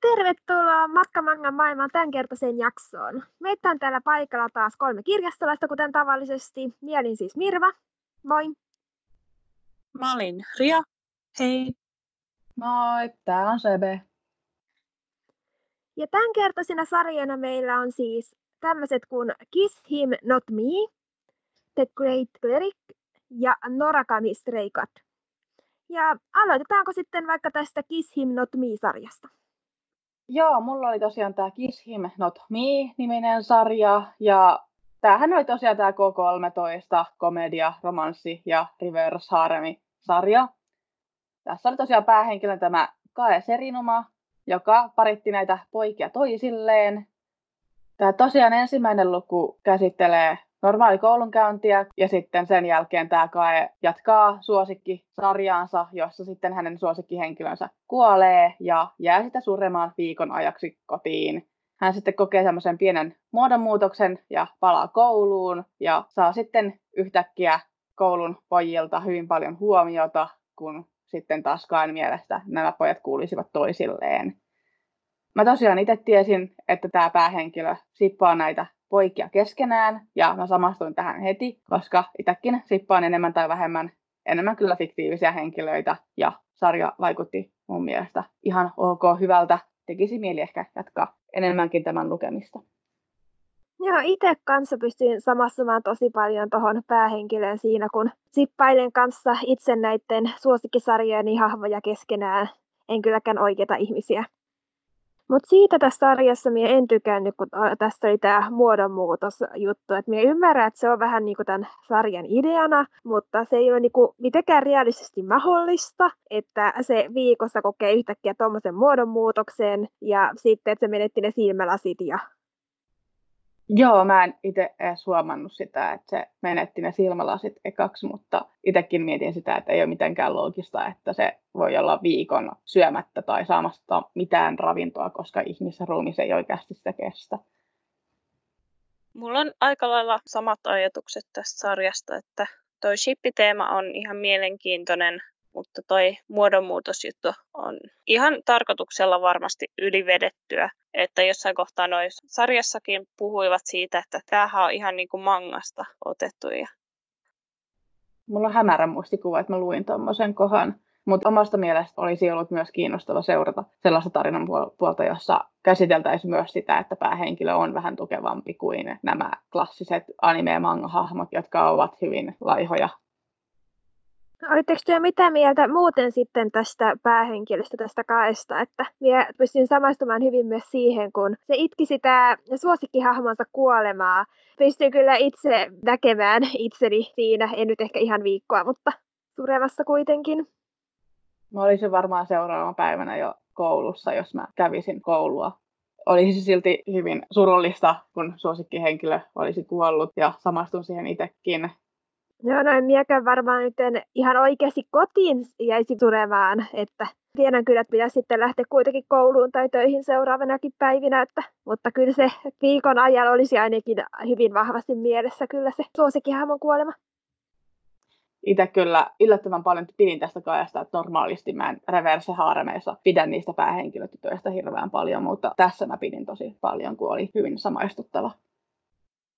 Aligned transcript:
Tervetuloa 0.00 0.88
Matkamangan 0.88 1.54
maailman 1.54 1.90
tämänkertaiseen 1.92 2.58
jaksoon. 2.58 3.22
Meitä 3.40 3.70
on 3.70 3.78
täällä 3.78 4.00
paikalla 4.04 4.48
taas 4.52 4.76
kolme 4.76 5.02
kirjastolaista, 5.02 5.68
kuten 5.68 5.92
tavallisesti. 5.92 6.76
Mielin 6.80 7.16
siis 7.16 7.36
Mirva. 7.36 7.72
Moi. 8.22 8.44
Mä 9.98 10.14
olin 10.14 10.44
Ria. 10.58 10.82
Hei. 11.38 11.72
Moi, 12.56 13.10
tää 13.24 13.50
on 13.50 13.60
Sebe. 13.60 14.02
Ja 15.96 16.06
tämänkertaisina 16.06 16.84
sarjoina 16.84 17.36
meillä 17.36 17.80
on 17.80 17.92
siis 17.92 18.36
tämmöiset 18.60 19.06
kuin 19.06 19.32
Kiss 19.50 19.82
Him 19.90 20.10
Not 20.24 20.44
Me, 20.50 20.90
The 21.74 21.86
Great 21.96 22.28
Cleric 22.40 22.76
ja 23.30 23.56
Norakami 23.68 24.34
Stray. 24.34 24.70
Ja 25.88 26.16
aloitetaanko 26.32 26.92
sitten 26.92 27.26
vaikka 27.26 27.50
tästä 27.50 27.82
Kiss 27.82 28.16
Him 28.16 28.28
Not 28.28 28.48
Me-sarjasta? 28.56 29.28
Joo, 30.32 30.60
mulla 30.60 30.88
oli 30.88 31.00
tosiaan 31.00 31.34
tämä 31.34 31.50
Kiss 31.50 31.86
Him 31.86 32.10
Not 32.18 32.38
Me-niminen 32.50 33.44
sarja, 33.44 34.02
ja 34.20 34.58
tämähän 35.00 35.32
oli 35.32 35.44
tosiaan 35.44 35.76
tämä 35.76 35.90
K13 35.90 37.04
komedia, 37.18 37.72
romanssi 37.82 38.42
ja 38.46 38.66
reverse 38.82 39.26
haremi 39.30 39.80
sarja. 40.00 40.48
Tässä 41.44 41.68
oli 41.68 41.76
tosiaan 41.76 42.04
päähenkilö 42.04 42.56
tämä 42.58 42.88
Kae 43.12 43.40
Serinuma, 43.40 44.04
joka 44.46 44.90
paritti 44.96 45.30
näitä 45.30 45.58
poikia 45.70 46.10
toisilleen. 46.10 47.06
Tämä 47.96 48.12
tosiaan 48.12 48.52
ensimmäinen 48.52 49.12
luku 49.12 49.60
käsittelee 49.62 50.38
normaali 50.62 50.98
koulunkäyntiä 50.98 51.86
ja 51.96 52.08
sitten 52.08 52.46
sen 52.46 52.66
jälkeen 52.66 53.08
tämä 53.08 53.28
Kae 53.28 53.70
jatkaa 53.82 54.38
suosikkisarjaansa, 54.40 55.86
jossa 55.92 56.24
sitten 56.24 56.52
hänen 56.52 56.78
suosikkihenkilönsä 56.78 57.68
kuolee 57.88 58.54
ja 58.60 58.90
jää 58.98 59.22
sitä 59.22 59.40
suremaan 59.40 59.92
viikon 59.98 60.32
ajaksi 60.32 60.78
kotiin. 60.86 61.46
Hän 61.80 61.94
sitten 61.94 62.14
kokee 62.14 62.42
semmoisen 62.42 62.78
pienen 62.78 63.16
muodonmuutoksen 63.32 64.18
ja 64.30 64.46
palaa 64.60 64.88
kouluun 64.88 65.64
ja 65.80 66.04
saa 66.08 66.32
sitten 66.32 66.80
yhtäkkiä 66.96 67.60
koulun 67.94 68.38
pojilta 68.48 69.00
hyvin 69.00 69.28
paljon 69.28 69.58
huomiota, 69.58 70.28
kun 70.56 70.86
sitten 71.06 71.42
taas 71.42 71.66
Kaen 71.66 71.92
mielestä 71.92 72.40
nämä 72.46 72.72
pojat 72.72 73.00
kuulisivat 73.02 73.46
toisilleen. 73.52 74.36
Mä 75.34 75.44
tosiaan 75.44 75.78
itse 75.78 75.96
tiesin, 75.96 76.54
että 76.68 76.88
tämä 76.88 77.10
päähenkilö 77.10 77.76
sippaa 77.92 78.34
näitä 78.34 78.66
poikia 78.90 79.28
keskenään, 79.28 80.00
ja 80.16 80.34
mä 80.36 80.46
samastuin 80.46 80.94
tähän 80.94 81.20
heti, 81.20 81.60
koska 81.70 82.04
itsekin 82.18 82.62
sippaan 82.64 83.04
enemmän 83.04 83.32
tai 83.32 83.48
vähemmän 83.48 83.92
enemmän 84.26 84.56
kyllä 84.56 84.76
fiktiivisiä 84.76 85.32
henkilöitä, 85.32 85.96
ja 86.16 86.32
sarja 86.54 86.92
vaikutti 87.00 87.52
mun 87.66 87.84
mielestä 87.84 88.24
ihan 88.42 88.72
ok 88.76 89.02
hyvältä. 89.20 89.58
Tekisi 89.86 90.18
mieli 90.18 90.40
ehkä 90.40 90.64
jatkaa 90.76 91.16
enemmänkin 91.32 91.84
tämän 91.84 92.08
lukemista. 92.08 92.60
Joo, 93.80 93.98
itse 94.02 94.34
kanssa 94.44 94.76
pystyin 94.80 95.20
samastumaan 95.20 95.82
tosi 95.82 96.10
paljon 96.10 96.50
tuohon 96.50 96.82
päähenkilöön 96.86 97.58
siinä, 97.58 97.88
kun 97.92 98.10
sippailen 98.32 98.92
kanssa 98.92 99.32
itse 99.46 99.76
näiden 99.76 100.32
suosikkisarjojeni 100.42 101.36
hahmoja 101.36 101.80
keskenään. 101.80 102.48
En 102.88 103.02
kylläkään 103.02 103.38
oikeita 103.38 103.74
ihmisiä. 103.74 104.24
Mutta 105.30 105.48
siitä 105.48 105.78
tässä 105.78 105.98
sarjassa 105.98 106.50
minä 106.50 106.68
en 106.68 106.88
tykännyt, 106.88 107.34
kun 107.36 107.46
tässä 107.78 108.08
oli 108.08 108.18
tämä 108.18 108.50
muodonmuutosjuttu. 108.50 109.94
Et 109.94 110.06
minä 110.06 110.30
ymmärrän, 110.30 110.66
että 110.66 110.80
se 110.80 110.90
on 110.90 110.98
vähän 110.98 111.24
niin 111.24 111.36
kuin 111.36 111.46
tämän 111.46 111.68
sarjan 111.88 112.26
ideana, 112.26 112.86
mutta 113.04 113.44
se 113.50 113.56
ei 113.56 113.70
ole 113.70 113.80
niin 113.80 113.92
kuin 113.92 114.08
mitenkään 114.18 114.62
realistisesti 114.62 115.22
mahdollista, 115.22 116.10
että 116.30 116.72
se 116.80 117.06
viikossa 117.14 117.62
kokee 117.62 117.92
yhtäkkiä 117.92 118.34
tuommoisen 118.38 118.74
muodonmuutoksen 118.74 119.88
ja 120.00 120.30
sitten, 120.36 120.72
että 120.72 120.86
se 120.86 120.90
menetti 120.90 121.20
ne 121.20 121.30
silmälasit 121.30 122.00
ja 122.00 122.18
Joo, 123.74 124.04
mä 124.04 124.24
en 124.24 124.34
itse 124.44 124.74
edes 124.80 125.06
huomannut 125.06 125.52
sitä, 125.52 125.92
että 125.92 126.10
se 126.10 126.26
menetti 126.42 126.80
ne 126.80 126.92
silmälasit 126.92 127.52
ekaksi, 127.64 128.06
mutta 128.06 128.44
itsekin 128.64 129.02
mietin 129.02 129.34
sitä, 129.34 129.56
että 129.56 129.72
ei 129.72 129.80
ole 129.80 129.86
mitenkään 129.86 130.34
loogista, 130.34 130.86
että 130.86 131.12
se 131.12 131.38
voi 131.54 131.76
olla 131.76 132.00
viikon 132.02 132.52
syömättä 132.64 133.22
tai 133.22 133.46
saamasta 133.46 134.02
mitään 134.14 134.58
ravintoa, 134.58 135.10
koska 135.10 135.42
ihmisen 135.46 135.88
ruumis 135.88 136.18
ei 136.18 136.32
oikeasti 136.32 136.74
sitä 136.74 136.92
kestä. 136.92 137.38
Mulla 139.14 139.38
on 139.38 139.52
aika 139.60 139.90
lailla 139.90 140.18
samat 140.26 140.60
ajatukset 140.66 141.24
tästä 141.32 141.58
sarjasta, 141.58 142.16
että 142.16 142.46
toi 142.80 142.96
shippiteema 142.96 143.68
on 143.68 143.84
ihan 143.94 144.16
mielenkiintoinen, 144.16 145.22
mutta 145.54 145.82
toi 145.88 146.16
muodonmuutosjuttu 146.28 147.28
on 147.54 147.78
ihan 148.06 148.34
tarkoituksella 148.44 149.20
varmasti 149.20 149.66
ylivedettyä. 149.82 150.70
Että 150.94 151.22
jossain 151.22 151.54
kohtaa 151.54 151.88
noissa 151.88 152.26
sarjassakin 152.26 153.06
puhuivat 153.18 153.62
siitä, 153.64 153.98
että 153.98 154.20
tämähän 154.30 154.64
on 154.64 154.70
ihan 154.70 154.96
niin 154.96 155.08
kuin 155.08 155.22
mangasta 155.22 155.84
otettu. 156.04 156.48
Ja... 156.48 156.66
Mulla 158.26 158.48
on 158.48 158.54
hämärä 158.54 158.86
muistikuva, 158.86 159.40
että 159.40 159.52
mä 159.52 159.58
luin 159.58 159.84
tuommoisen 159.84 160.34
kohan. 160.34 160.74
Mutta 161.04 161.28
omasta 161.28 161.56
mielestä 161.56 162.00
olisi 162.02 162.30
ollut 162.30 162.50
myös 162.50 162.70
kiinnostava 162.70 163.22
seurata 163.22 163.64
sellaista 163.82 164.10
tarinan 164.10 164.46
puolta, 164.78 165.04
jossa 165.04 165.40
käsiteltäisiin 165.62 166.30
myös 166.30 166.52
sitä, 166.52 166.78
että 166.78 166.96
päähenkilö 166.96 167.54
on 167.54 167.74
vähän 167.74 167.96
tukevampi 167.96 168.54
kuin 168.54 168.98
nämä 169.02 169.30
klassiset 169.52 170.04
anime- 170.22 170.52
ja 170.52 170.60
manga-hahmot, 170.60 171.28
jotka 171.32 171.70
ovat 171.70 172.02
hyvin 172.02 172.36
laihoja 172.40 172.88
Olitteko 174.48 174.80
työ 174.86 175.00
mitä 175.00 175.30
mieltä 175.30 175.68
muuten 175.68 176.12
sitten 176.12 176.50
tästä 176.50 176.96
päähenkilöstä, 177.02 177.76
tästä 177.76 178.04
kaesta, 178.04 178.60
että 178.60 178.84
minä 179.00 179.28
pystyn 179.36 179.66
samastumaan 179.66 180.22
hyvin 180.22 180.46
myös 180.46 180.62
siihen, 180.70 181.12
kun 181.12 181.36
se 181.46 181.54
itki 181.56 181.86
sitä 181.86 182.36
suosikkihahmonsa 182.54 183.44
kuolemaa. 183.52 184.24
Pystyn 184.58 184.90
kyllä 184.90 185.16
itse 185.16 185.70
näkemään 185.82 186.42
itseni 186.58 187.02
siinä, 187.02 187.50
en 187.56 187.68
nyt 187.68 187.80
ehkä 187.80 187.98
ihan 187.98 188.24
viikkoa, 188.24 188.64
mutta 188.64 188.92
suremassa 189.36 189.84
kuitenkin. 189.84 190.48
Mä 191.54 191.62
olisin 191.62 191.90
varmaan 191.90 192.26
seuraavana 192.26 192.74
päivänä 192.74 193.16
jo 193.16 193.34
koulussa, 193.52 194.14
jos 194.14 194.34
mä 194.34 194.46
kävisin 194.54 195.02
koulua. 195.02 195.52
Olisi 196.06 196.40
silti 196.40 196.82
hyvin 196.92 197.22
surullista, 197.30 197.96
kun 198.14 198.32
suosikkihenkilö 198.36 199.20
olisi 199.34 199.64
kuollut 199.64 200.10
ja 200.16 200.32
samastun 200.38 200.84
siihen 200.84 201.06
itsekin. 201.06 201.70
Joo, 202.42 202.62
no 202.62 202.70
en 202.70 202.84
miekään 202.84 203.24
varmaan 203.24 203.62
nyt 203.62 203.80
en 203.80 204.02
ihan 204.14 204.36
oikeasti 204.36 204.82
kotiin 204.90 205.46
jäisi 205.58 205.96
tulemaan, 205.96 206.66
että 206.74 207.06
tiedän 207.36 207.64
kyllä, 207.64 207.80
että 207.80 207.90
pitäisi 207.90 208.14
sitten 208.14 208.40
lähteä 208.40 208.64
kuitenkin 208.70 209.04
kouluun 209.08 209.52
tai 209.52 209.68
töihin 209.68 210.04
seuraavanakin 210.04 210.72
päivinä, 210.78 211.22
että, 211.22 211.42
mutta 211.66 211.92
kyllä 211.92 212.12
se 212.12 212.30
viikon 212.62 212.98
ajan 212.98 213.32
olisi 213.32 213.58
ainakin 213.58 213.96
hyvin 214.28 214.54
vahvasti 214.54 214.94
mielessä 214.94 215.46
kyllä 215.46 215.70
se 215.76 215.82
suosikkihahmon 215.96 216.60
kuolema. 216.60 216.92
Itse 218.46 218.66
kyllä 218.66 219.06
yllättävän 219.20 219.62
paljon 219.62 219.86
pidin 219.96 220.20
tästä 220.20 220.40
kaajasta, 220.40 220.80
että 220.80 220.98
normaalisti 220.98 221.52
mä 221.52 221.70
en 221.70 221.80
reverse 221.88 222.32
haaremeissa 222.32 222.96
pidä 223.04 223.26
niistä 223.26 223.52
päähenkilötytöistä 223.52 224.50
hirveän 224.50 224.90
paljon, 224.90 225.22
mutta 225.22 225.52
tässä 225.56 225.86
mä 225.86 225.96
pidin 225.96 226.26
tosi 226.26 226.56
paljon, 226.60 226.96
kun 226.96 227.12
oli 227.12 227.30
hyvin 227.34 227.58
samaistuttava. 227.58 228.30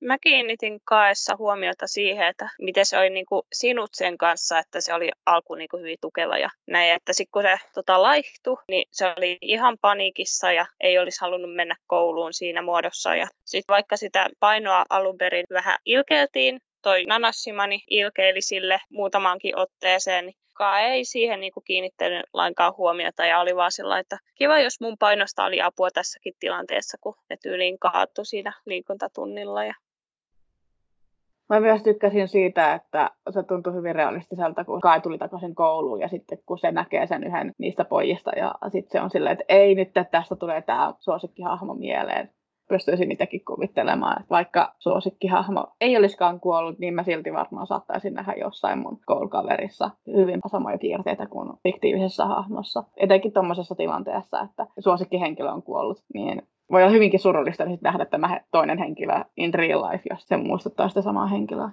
Mä 0.02 0.18
kiinnitin 0.18 0.80
kaessa 0.84 1.36
huomiota 1.38 1.86
siihen, 1.86 2.26
että 2.26 2.48
miten 2.60 2.86
se 2.86 2.98
oli 2.98 3.10
niin 3.10 3.26
kuin 3.26 3.42
sinut 3.52 3.90
sen 3.92 4.18
kanssa, 4.18 4.58
että 4.58 4.80
se 4.80 4.94
oli 4.94 5.10
alku 5.26 5.54
niin 5.54 5.68
kuin 5.68 5.80
hyvin 5.80 5.98
tukeva 6.00 6.38
ja 6.38 6.50
näin. 6.66 6.92
Että 6.92 7.12
sitten 7.12 7.32
kun 7.32 7.42
se 7.42 7.56
tota, 7.74 8.02
laihtui, 8.02 8.56
niin 8.68 8.88
se 8.92 9.14
oli 9.16 9.38
ihan 9.40 9.78
paniikissa 9.80 10.52
ja 10.52 10.66
ei 10.80 10.98
olisi 10.98 11.20
halunnut 11.20 11.54
mennä 11.54 11.76
kouluun 11.86 12.32
siinä 12.32 12.62
muodossa. 12.62 13.16
Ja 13.16 13.26
sitten 13.44 13.74
vaikka 13.74 13.96
sitä 13.96 14.28
painoa 14.40 14.84
alun 14.90 15.18
perin 15.18 15.46
vähän 15.52 15.78
ilkeiltiin, 15.84 16.60
toi 16.82 17.04
Nanassimani 17.04 17.84
ilkeili 17.90 18.40
sille 18.40 18.80
muutamankin 18.90 19.58
otteeseen, 19.58 20.26
niin 20.26 20.36
ei 20.90 21.04
siihen 21.04 21.40
niin 21.40 21.52
kuin 21.52 21.64
kiinnittänyt 21.64 22.26
lainkaan 22.32 22.76
huomiota 22.76 23.26
ja 23.26 23.40
oli 23.40 23.56
vaan 23.56 23.72
sillä 23.72 23.98
että 23.98 24.18
kiva, 24.34 24.58
jos 24.58 24.80
mun 24.80 24.98
painosta 24.98 25.44
oli 25.44 25.60
apua 25.60 25.90
tässäkin 25.90 26.34
tilanteessa, 26.40 26.98
kun 27.00 27.14
ne 27.30 27.36
tyyliin 27.42 27.78
kaattu 27.78 28.24
siinä 28.24 28.52
liikuntatunnilla 28.66 29.64
ja 29.64 29.74
Mä 31.48 31.60
myös 31.60 31.82
tykkäsin 31.82 32.28
siitä, 32.28 32.74
että 32.74 33.10
se 33.30 33.42
tuntui 33.42 33.74
hyvin 33.74 33.94
realistiselta, 33.94 34.64
kun 34.64 34.80
Kai 34.80 35.00
tuli 35.00 35.18
takaisin 35.18 35.54
kouluun 35.54 36.00
ja 36.00 36.08
sitten 36.08 36.38
kun 36.46 36.58
se 36.58 36.72
näkee 36.72 37.06
sen 37.06 37.24
yhden 37.24 37.52
niistä 37.58 37.84
pojista 37.84 38.30
ja 38.30 38.54
sitten 38.68 38.90
se 38.92 39.00
on 39.00 39.10
silleen, 39.10 39.32
että 39.32 39.44
ei 39.48 39.74
nyt, 39.74 39.88
että 39.88 40.04
tästä 40.04 40.36
tulee 40.36 40.62
tämä 40.62 40.94
suosikkihahmo 40.98 41.74
mieleen. 41.74 42.30
Pystyisin 42.68 43.12
itsekin 43.12 43.44
kuvittelemaan, 43.44 44.20
että 44.20 44.30
vaikka 44.30 44.74
suosikkihahmo 44.78 45.66
ei 45.80 45.96
olisikaan 45.96 46.40
kuollut, 46.40 46.78
niin 46.78 46.94
mä 46.94 47.02
silti 47.02 47.32
varmaan 47.32 47.66
saattaisin 47.66 48.14
nähdä 48.14 48.32
jossain 48.32 48.78
mun 48.78 48.98
koulukaverissa 49.06 49.90
hyvin 50.06 50.40
samoja 50.50 50.78
piirteitä 50.78 51.26
kuin 51.26 51.52
fiktiivisessä 51.62 52.26
hahmossa. 52.26 52.84
Etenkin 52.96 53.32
tuommoisessa 53.32 53.74
tilanteessa, 53.74 54.40
että 54.40 54.66
suosikkihenkilö 54.78 55.50
on 55.50 55.62
kuollut, 55.62 55.98
niin 56.14 56.42
voi 56.72 56.82
olla 56.82 56.92
hyvinkin 56.92 57.20
surullista 57.20 57.64
nähdä 57.80 58.04
tämä 58.04 58.40
toinen 58.50 58.78
henkilö 58.78 59.24
in 59.36 59.54
real 59.54 59.82
life, 59.90 60.02
jos 60.10 60.28
se 60.28 60.36
muistuttaa 60.36 60.88
sitä 60.88 61.02
samaa 61.02 61.26
henkilöä. 61.26 61.70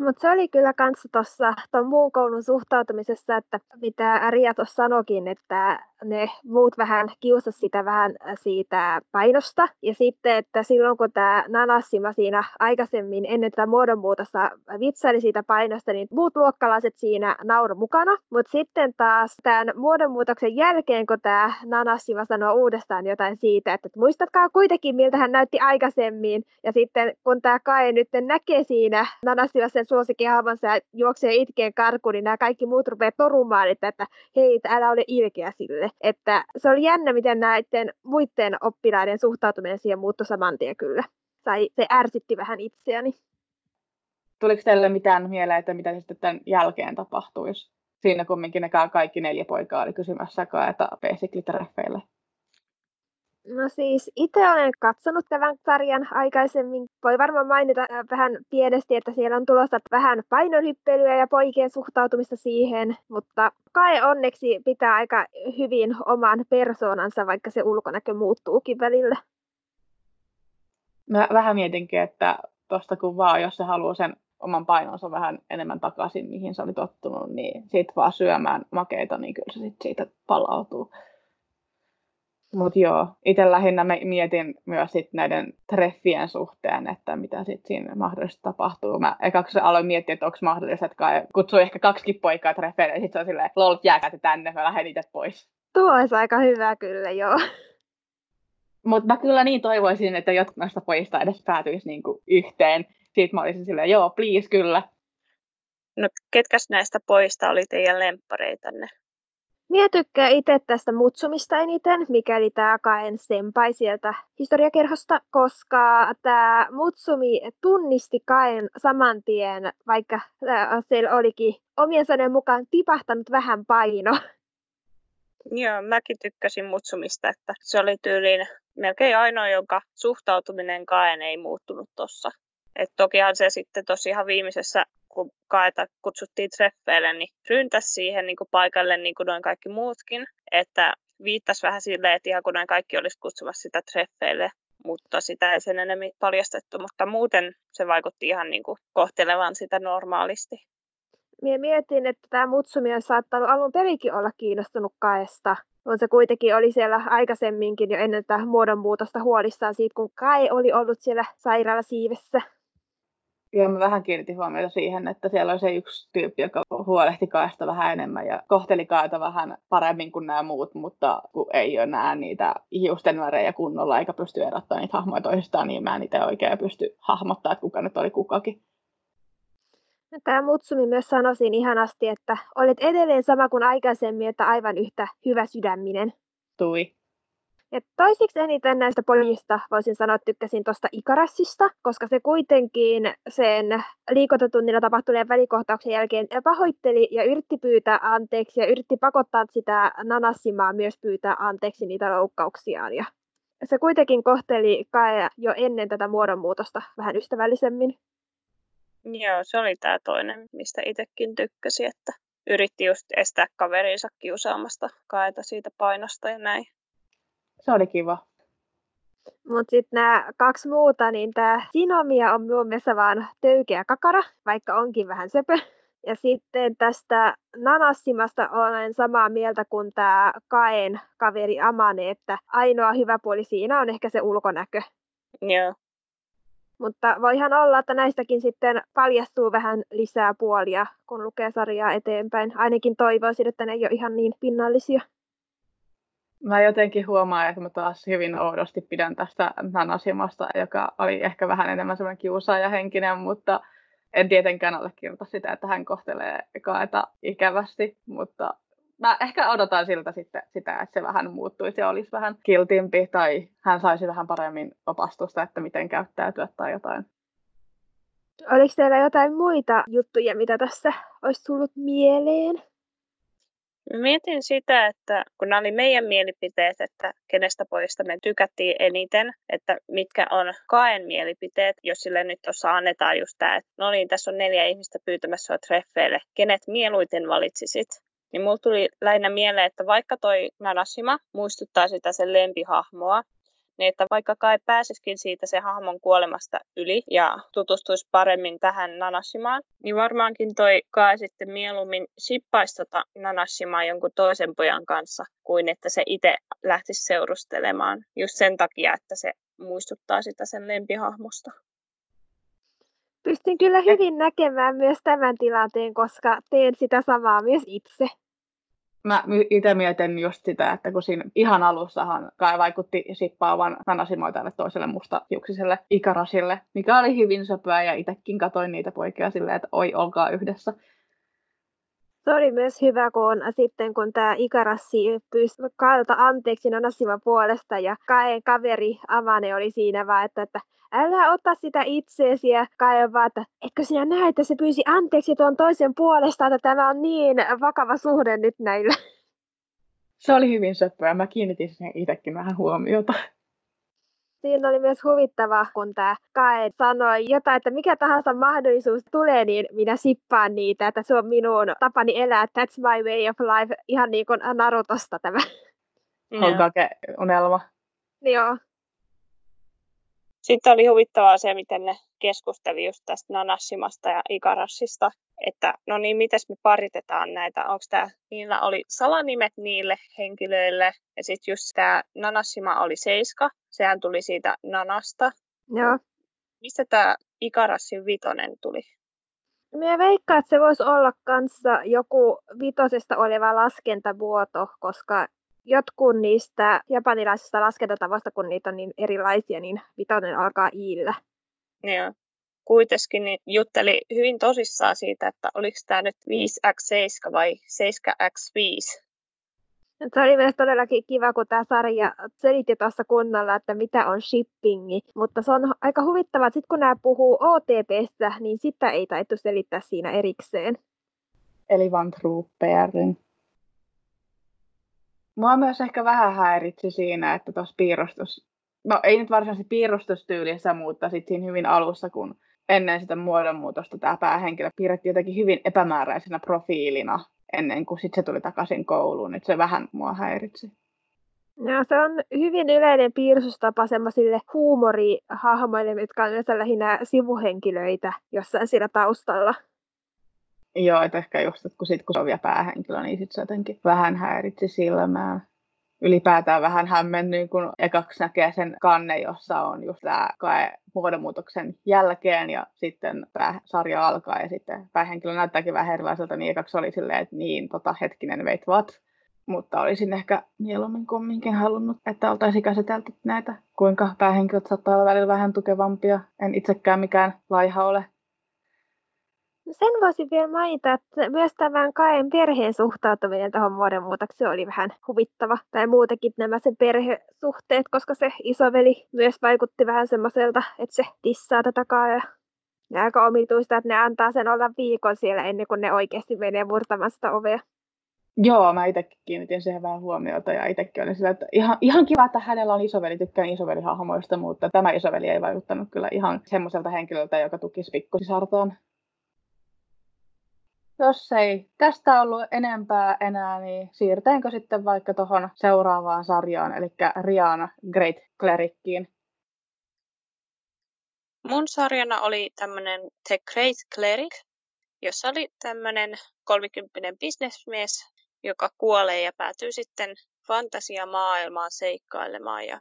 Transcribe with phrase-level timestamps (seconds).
[0.00, 5.28] Mutta se oli kyllä kanssa tuossa tuon muun koulun suhtautumisessa, että mitä Ria tuossa sanokin,
[5.28, 9.68] että ne muut vähän kiusas sitä vähän siitä painosta.
[9.82, 14.50] Ja sitten, että silloin kun tämä Nanassima siinä aikaisemmin ennen tätä muodonmuutosta
[14.80, 18.16] vitsaili siitä painosta, niin muut luokkalaiset siinä nauro mukana.
[18.30, 24.48] Mutta sitten taas tämän muodonmuutoksen jälkeen, kun tämä Nanassima sanoo uudestaan jotain siitä, että muistatkaa
[24.48, 26.42] kuitenkin, miltä hän näytti aikaisemmin.
[26.64, 32.12] Ja sitten kun tämä Kai nyt näkee siinä Nanassima sen suosikkihahmonsa ja juoksee itkeen karkuun,
[32.12, 34.06] niin nämä kaikki muut rupeaa torumaan, että, että
[34.36, 35.90] hei, älä ole ilkeä sille.
[36.00, 41.02] Että se oli jännä, miten näiden muiden oppilaiden suhtautuminen siihen muuttui saman tien kyllä.
[41.44, 43.14] Tai se ärsytti vähän itseäni.
[44.38, 47.70] Tuliko teille mitään mieleen, että mitä sitten tämän jälkeen tapahtuisi?
[48.02, 52.00] Siinä kumminkin ne kaikki neljä poikaa oli kysymässä kaeta basically-treffeille.
[53.46, 56.86] No siis itse olen katsonut tämän sarjan aikaisemmin.
[57.04, 62.36] Voi varmaan mainita äh, vähän pienesti, että siellä on tulossa vähän painonhyppelyä ja poikien suhtautumista
[62.36, 65.26] siihen, mutta kai onneksi pitää aika
[65.58, 69.16] hyvin oman persoonansa, vaikka se ulkonäkö muuttuukin välillä.
[71.10, 72.38] Mä vähän mietinkin, että
[72.68, 76.72] tuosta kun vaan, jos se haluaa sen oman painonsa vähän enemmän takaisin, mihin se oli
[76.72, 80.90] tottunut, niin siitä vaan syömään makeita, niin kyllä se sit siitä palautuu.
[82.54, 88.42] Mutta joo, itse lähinnä mietin myös sit näiden treffien suhteen, että mitä sitten siinä mahdollisesti
[88.42, 88.98] tapahtuu.
[88.98, 93.12] Mä ekaksi aloin miettiä, että onko mahdollista, että kutsuu ehkä kaksi poikaa treffeille, ja sitten
[93.12, 95.50] se on silleen, lol, jääkää tänne, mä lähden itse pois.
[95.72, 97.38] Tuo olisi aika hyvä kyllä, joo.
[98.84, 102.86] Mutta mä kyllä niin toivoisin, että jotkut näistä pojista edes päätyisi niinku yhteen.
[103.14, 104.82] Siitä mä olisin silleen, joo, please, kyllä.
[105.96, 108.86] No ketkäs näistä poista oli teidän lemppareitanne?
[109.70, 117.40] Mie tykkään itse tästä Mutsumista eniten, mikäli tämä Kaen senpai sieltä historiakerhosta, koska tämä Mutsumi
[117.60, 120.20] tunnisti Kaen saman tien, vaikka
[120.88, 124.18] siellä olikin omien sanojen mukaan tipahtanut vähän paino.
[125.50, 128.46] Joo, mäkin tykkäsin Mutsumista, että se oli tyyliin
[128.76, 132.30] melkein ainoa, jonka suhtautuminen Kaen ei muuttunut tuossa.
[132.80, 138.48] Et tokihan se sitten tosiaan viimeisessä kun Kaeta kutsuttiin treffeille, niin ryntäs siihen niin kuin
[138.50, 140.26] paikalle niin kuin noin kaikki muutkin.
[140.52, 140.94] Että
[141.24, 144.50] viittasi vähän silleen, että ihan kun noin kaikki olisi kutsumassa sitä treffeille,
[144.84, 146.78] mutta sitä ei sen enemmän paljastettu.
[146.78, 150.56] Mutta muuten se vaikutti ihan niin kuin kohtelevan sitä normaalisti.
[151.42, 156.56] Mie mietin, että tämä Mutsumi on saattanut alun perinkin olla kiinnostunut Kaesta, mutta se kuitenkin
[156.56, 161.82] oli siellä aikaisemminkin jo ennen tätä muodonmuutosta huolissaan siitä, kun Kai oli ollut siellä sairaala
[163.52, 167.66] Joo, mä vähän kiinnitin huomiota siihen, että siellä oli se yksi tyyppi, joka huolehti kaasta
[167.66, 172.16] vähän enemmän ja kohteli kaata vähän paremmin kuin nämä muut, mutta kun ei ole näe
[172.16, 176.58] niitä hiusten värejä kunnolla eikä pysty erottamaan niitä hahmoja toisistaan, niin mä en itse oikein
[176.58, 178.62] pysty hahmottaa, että kuka nyt oli kukakin.
[180.24, 185.08] Tämä Mutsumi myös sanoi siinä ihanasti, että olet edelleen sama kuin aikaisemmin, että aivan yhtä
[185.26, 186.12] hyvä sydäminen.
[186.56, 186.99] Tui.
[187.72, 193.84] Ja toisiksi eniten näistä pojista voisin sanoa, että tykkäsin tuosta Ikarassista, koska se kuitenkin sen
[194.10, 200.98] liikuntatunnilla tapahtuneen välikohtauksen jälkeen pahoitteli ja yritti pyytää anteeksi ja yritti pakottaa sitä Nanassimaa myös
[201.00, 202.94] pyytää anteeksi niitä loukkauksiaan.
[202.94, 203.04] Ja
[203.64, 207.98] se kuitenkin kohteli Kae jo ennen tätä muodonmuutosta vähän ystävällisemmin.
[209.04, 212.12] Joo, se oli tämä toinen, mistä itsekin tykkäsi, että
[212.50, 216.64] yritti just estää kaverinsa kiusaamasta Kaeta siitä painosta ja näin
[217.60, 218.18] se oli kiva.
[219.48, 224.74] Mutta sitten nämä kaksi muuta, niin tämä Sinomia on minun mielestä vaan töykeä kakara, vaikka
[224.74, 225.58] onkin vähän söpö.
[226.06, 233.18] Ja sitten tästä Nanassimasta olen samaa mieltä kuin tämä Kaen kaveri Amane, että ainoa hyvä
[233.22, 234.82] puoli siinä on ehkä se ulkonäkö.
[235.42, 235.74] Joo.
[236.78, 242.52] Mutta voihan olla, että näistäkin sitten paljastuu vähän lisää puolia, kun lukee sarjaa eteenpäin.
[242.56, 245.00] Ainakin toivoisin, että ne ei ole ihan niin pinnallisia.
[246.44, 251.70] Mä jotenkin huomaan, että mä taas hyvin oudosti pidän tästä Nanasimasta, joka oli ehkä vähän
[251.70, 253.60] enemmän semmoinen kiusaajahenkinen, mutta
[254.12, 258.54] en tietenkään allekirjoita sitä, että hän kohtelee kaeta ikävästi, mutta
[258.98, 263.48] mä ehkä odotan siltä sitten sitä, että se vähän muuttuisi ja olisi vähän kiltimpi tai
[263.60, 267.06] hän saisi vähän paremmin opastusta, että miten käyttäytyä tai jotain.
[268.52, 270.92] Oliko teillä jotain muita juttuja, mitä tässä
[271.22, 272.69] olisi tullut mieleen?
[273.92, 279.78] Mietin sitä, että kun nämä oli meidän mielipiteet, että kenestä poista me tykättiin eniten, että
[279.88, 284.30] mitkä on kaen mielipiteet, jos sille nyt tuossa annetaan just tämä, että no niin, tässä
[284.30, 287.88] on neljä ihmistä pyytämässä treffeille, kenet mieluiten valitsisit?
[288.32, 293.22] Niin mulla tuli lähinnä mieleen, että vaikka toi Nanashima muistuttaa sitä sen lempihahmoa,
[293.80, 299.62] niin että vaikka kai pääsisikin siitä se hahmon kuolemasta yli ja tutustuisi paremmin tähän Nanashimaan,
[299.84, 305.88] niin varmaankin toi kai sitten mieluummin shippaisi tota Nanashimaa jonkun toisen pojan kanssa, kuin että
[305.88, 311.50] se itse lähtisi seurustelemaan just sen takia, että se muistuttaa sitä sen lempihahmosta.
[313.22, 318.06] Pystyn kyllä hyvin näkemään myös tämän tilanteen, koska teen sitä samaa myös itse.
[319.04, 324.52] Mä itse mietin just sitä, että kun siinä ihan alussahan Kai vaikutti sippaavan Nanasimo tälle
[324.56, 329.94] toiselle mustahiuksiselle Ikarasille, mikä oli hyvin söpöä ja itsekin katoin niitä poikia silleen, että oi,
[329.94, 330.72] olkaa yhdessä.
[332.24, 334.98] Se oli myös hyvä, kun sitten kun tämä Ikarassi
[335.32, 340.60] pyysi Kailta anteeksi Nanasiman puolesta ja Kaen kaveri Avane oli siinä vaan, että, että
[340.92, 345.34] älä ota sitä itseesi ja Kai vaan, että etkö sinä näe, että se pyysi anteeksi
[345.34, 348.94] tuon toisen puolesta, että tämä on niin vakava suhde nyt näillä.
[350.18, 351.14] Se oli hyvin söppöä.
[351.14, 353.12] Mä kiinnitin siihen itsekin vähän huomiota.
[354.40, 359.66] Siinä oli myös huvittava, kun tämä Kae sanoi jotain, että mikä tahansa mahdollisuus tulee, niin
[359.72, 364.10] minä sippaan niitä, että se on minun tapani elää, that's my way of life, ihan
[364.10, 365.38] niin kuin Narutosta tämä.
[366.40, 366.88] Hokage
[367.20, 367.60] unelma.
[368.22, 368.56] Joo.
[370.50, 375.10] Sitten oli huvittavaa se, miten ne keskusteli just tästä Nanassimasta ja Ikarassista,
[375.46, 381.24] että no niin, miten me paritetaan näitä, onko tämä, niillä oli salanimet niille henkilöille, ja
[381.24, 385.30] sitten just tämä Nanassima oli seiska, sehän tuli siitä Nanasta.
[385.68, 385.98] Joo.
[386.60, 388.80] Mistä tämä Ikarassin vitonen tuli?
[389.74, 395.26] Minä veikkaan, että se voisi olla kanssa joku vitosesta oleva laskentavuoto, koska
[395.64, 401.14] jotkut niistä japanilaisista laskentatavoista, kun niitä on niin erilaisia, niin vitonen alkaa iillä.
[401.82, 402.12] Joo.
[402.64, 409.00] Kuitenkin niin jutteli hyvin tosissaan siitä, että oliko tämä nyt 5x7 vai 7x5.
[410.14, 415.00] Se oli myös todellakin kiva, kun tämä sarja selitti tuossa kunnolla, että mitä on shippingi.
[415.14, 419.36] Mutta se on aika huvittavaa, että sitten kun nämä puhuu OTPstä, niin sitä ei taittu
[419.36, 420.78] selittää siinä erikseen.
[421.70, 423.18] Eli vaan trooperin.
[425.40, 428.46] Mua myös ehkä vähän häiritsi siinä, että tuossa piirustus,
[428.84, 432.34] no ei nyt varsinaisesti piirustustyylissä, mutta sitten siinä hyvin alussa, kun
[432.68, 438.40] ennen sitä muodonmuutosta tämä päähenkilö piirretti jotenkin hyvin epämääräisenä profiilina ennen kuin sitten se tuli
[438.40, 440.72] takaisin kouluun, että se vähän mua häiritsi.
[441.56, 448.88] No, se on hyvin yleinen piirrostapa semmoisille huumorihahmoille, jotka on yleensä lähinnä sivuhenkilöitä jossain siinä
[448.88, 449.54] taustalla.
[450.76, 453.42] Joo, että ehkä just, että kun, sit, kun se on vielä päähenkilö, niin sitten se
[453.42, 455.40] jotenkin vähän häiritsi silmää.
[456.02, 462.50] Ylipäätään vähän hämmennyt, kun ekaksi näkee sen kanne, jossa on just tämä kae muodonmuutoksen jälkeen
[462.50, 467.18] ja sitten tämä sarja alkaa ja sitten päähenkilö näyttääkin vähän erilaiselta, niin ekaksi oli silleen,
[467.18, 469.00] että niin, tota, hetkinen, wait what?
[469.46, 475.28] Mutta olisin ehkä mieluummin kumminkin halunnut, että oltaisiin käsitelty näitä, kuinka päähenkilöt saattaa olla välillä
[475.28, 476.20] vähän tukevampia.
[476.42, 478.04] En itsekään mikään laiha ole
[479.72, 485.58] sen voisin vielä mainita, että myös tämän Kaen perheen suhtautuminen tähän muodonmuutokseen oli vähän huvittava.
[485.70, 491.62] Tai muutenkin nämä sen perhesuhteet, koska se isoveli myös vaikutti vähän semmoiselta, että se tissaa
[491.62, 492.22] tätä Kaea.
[492.90, 496.64] Ja aika omituista, että ne antaa sen olla viikon siellä ennen kuin ne oikeasti menee
[496.64, 497.58] murtamaan sitä ovea.
[498.36, 502.24] Joo, mä itsekin kiinnitin siihen vähän huomiota ja itsekin olin sillä, että ihan, ihan kiva,
[502.24, 507.38] että hänellä on isoveli, tykkään isovelihahmoista, mutta tämä isoveli ei vaikuttanut kyllä ihan semmoiselta henkilöltä,
[507.38, 508.76] joka tukisi pikkusisartaan.
[511.00, 516.86] Jos ei tästä ollut enempää enää, niin siirtäänkö sitten vaikka tuohon seuraavaan sarjaan, eli
[517.22, 519.08] Riana Great Clerickiin.
[521.48, 524.42] Mun sarjana oli tämmöinen The Great Cleric,
[525.02, 526.10] jossa oli tämmöinen
[526.44, 530.16] kolmikymppinen bisnesmies, joka kuolee ja päätyy sitten
[530.46, 532.80] fantasiamaailmaan seikkailemaan ja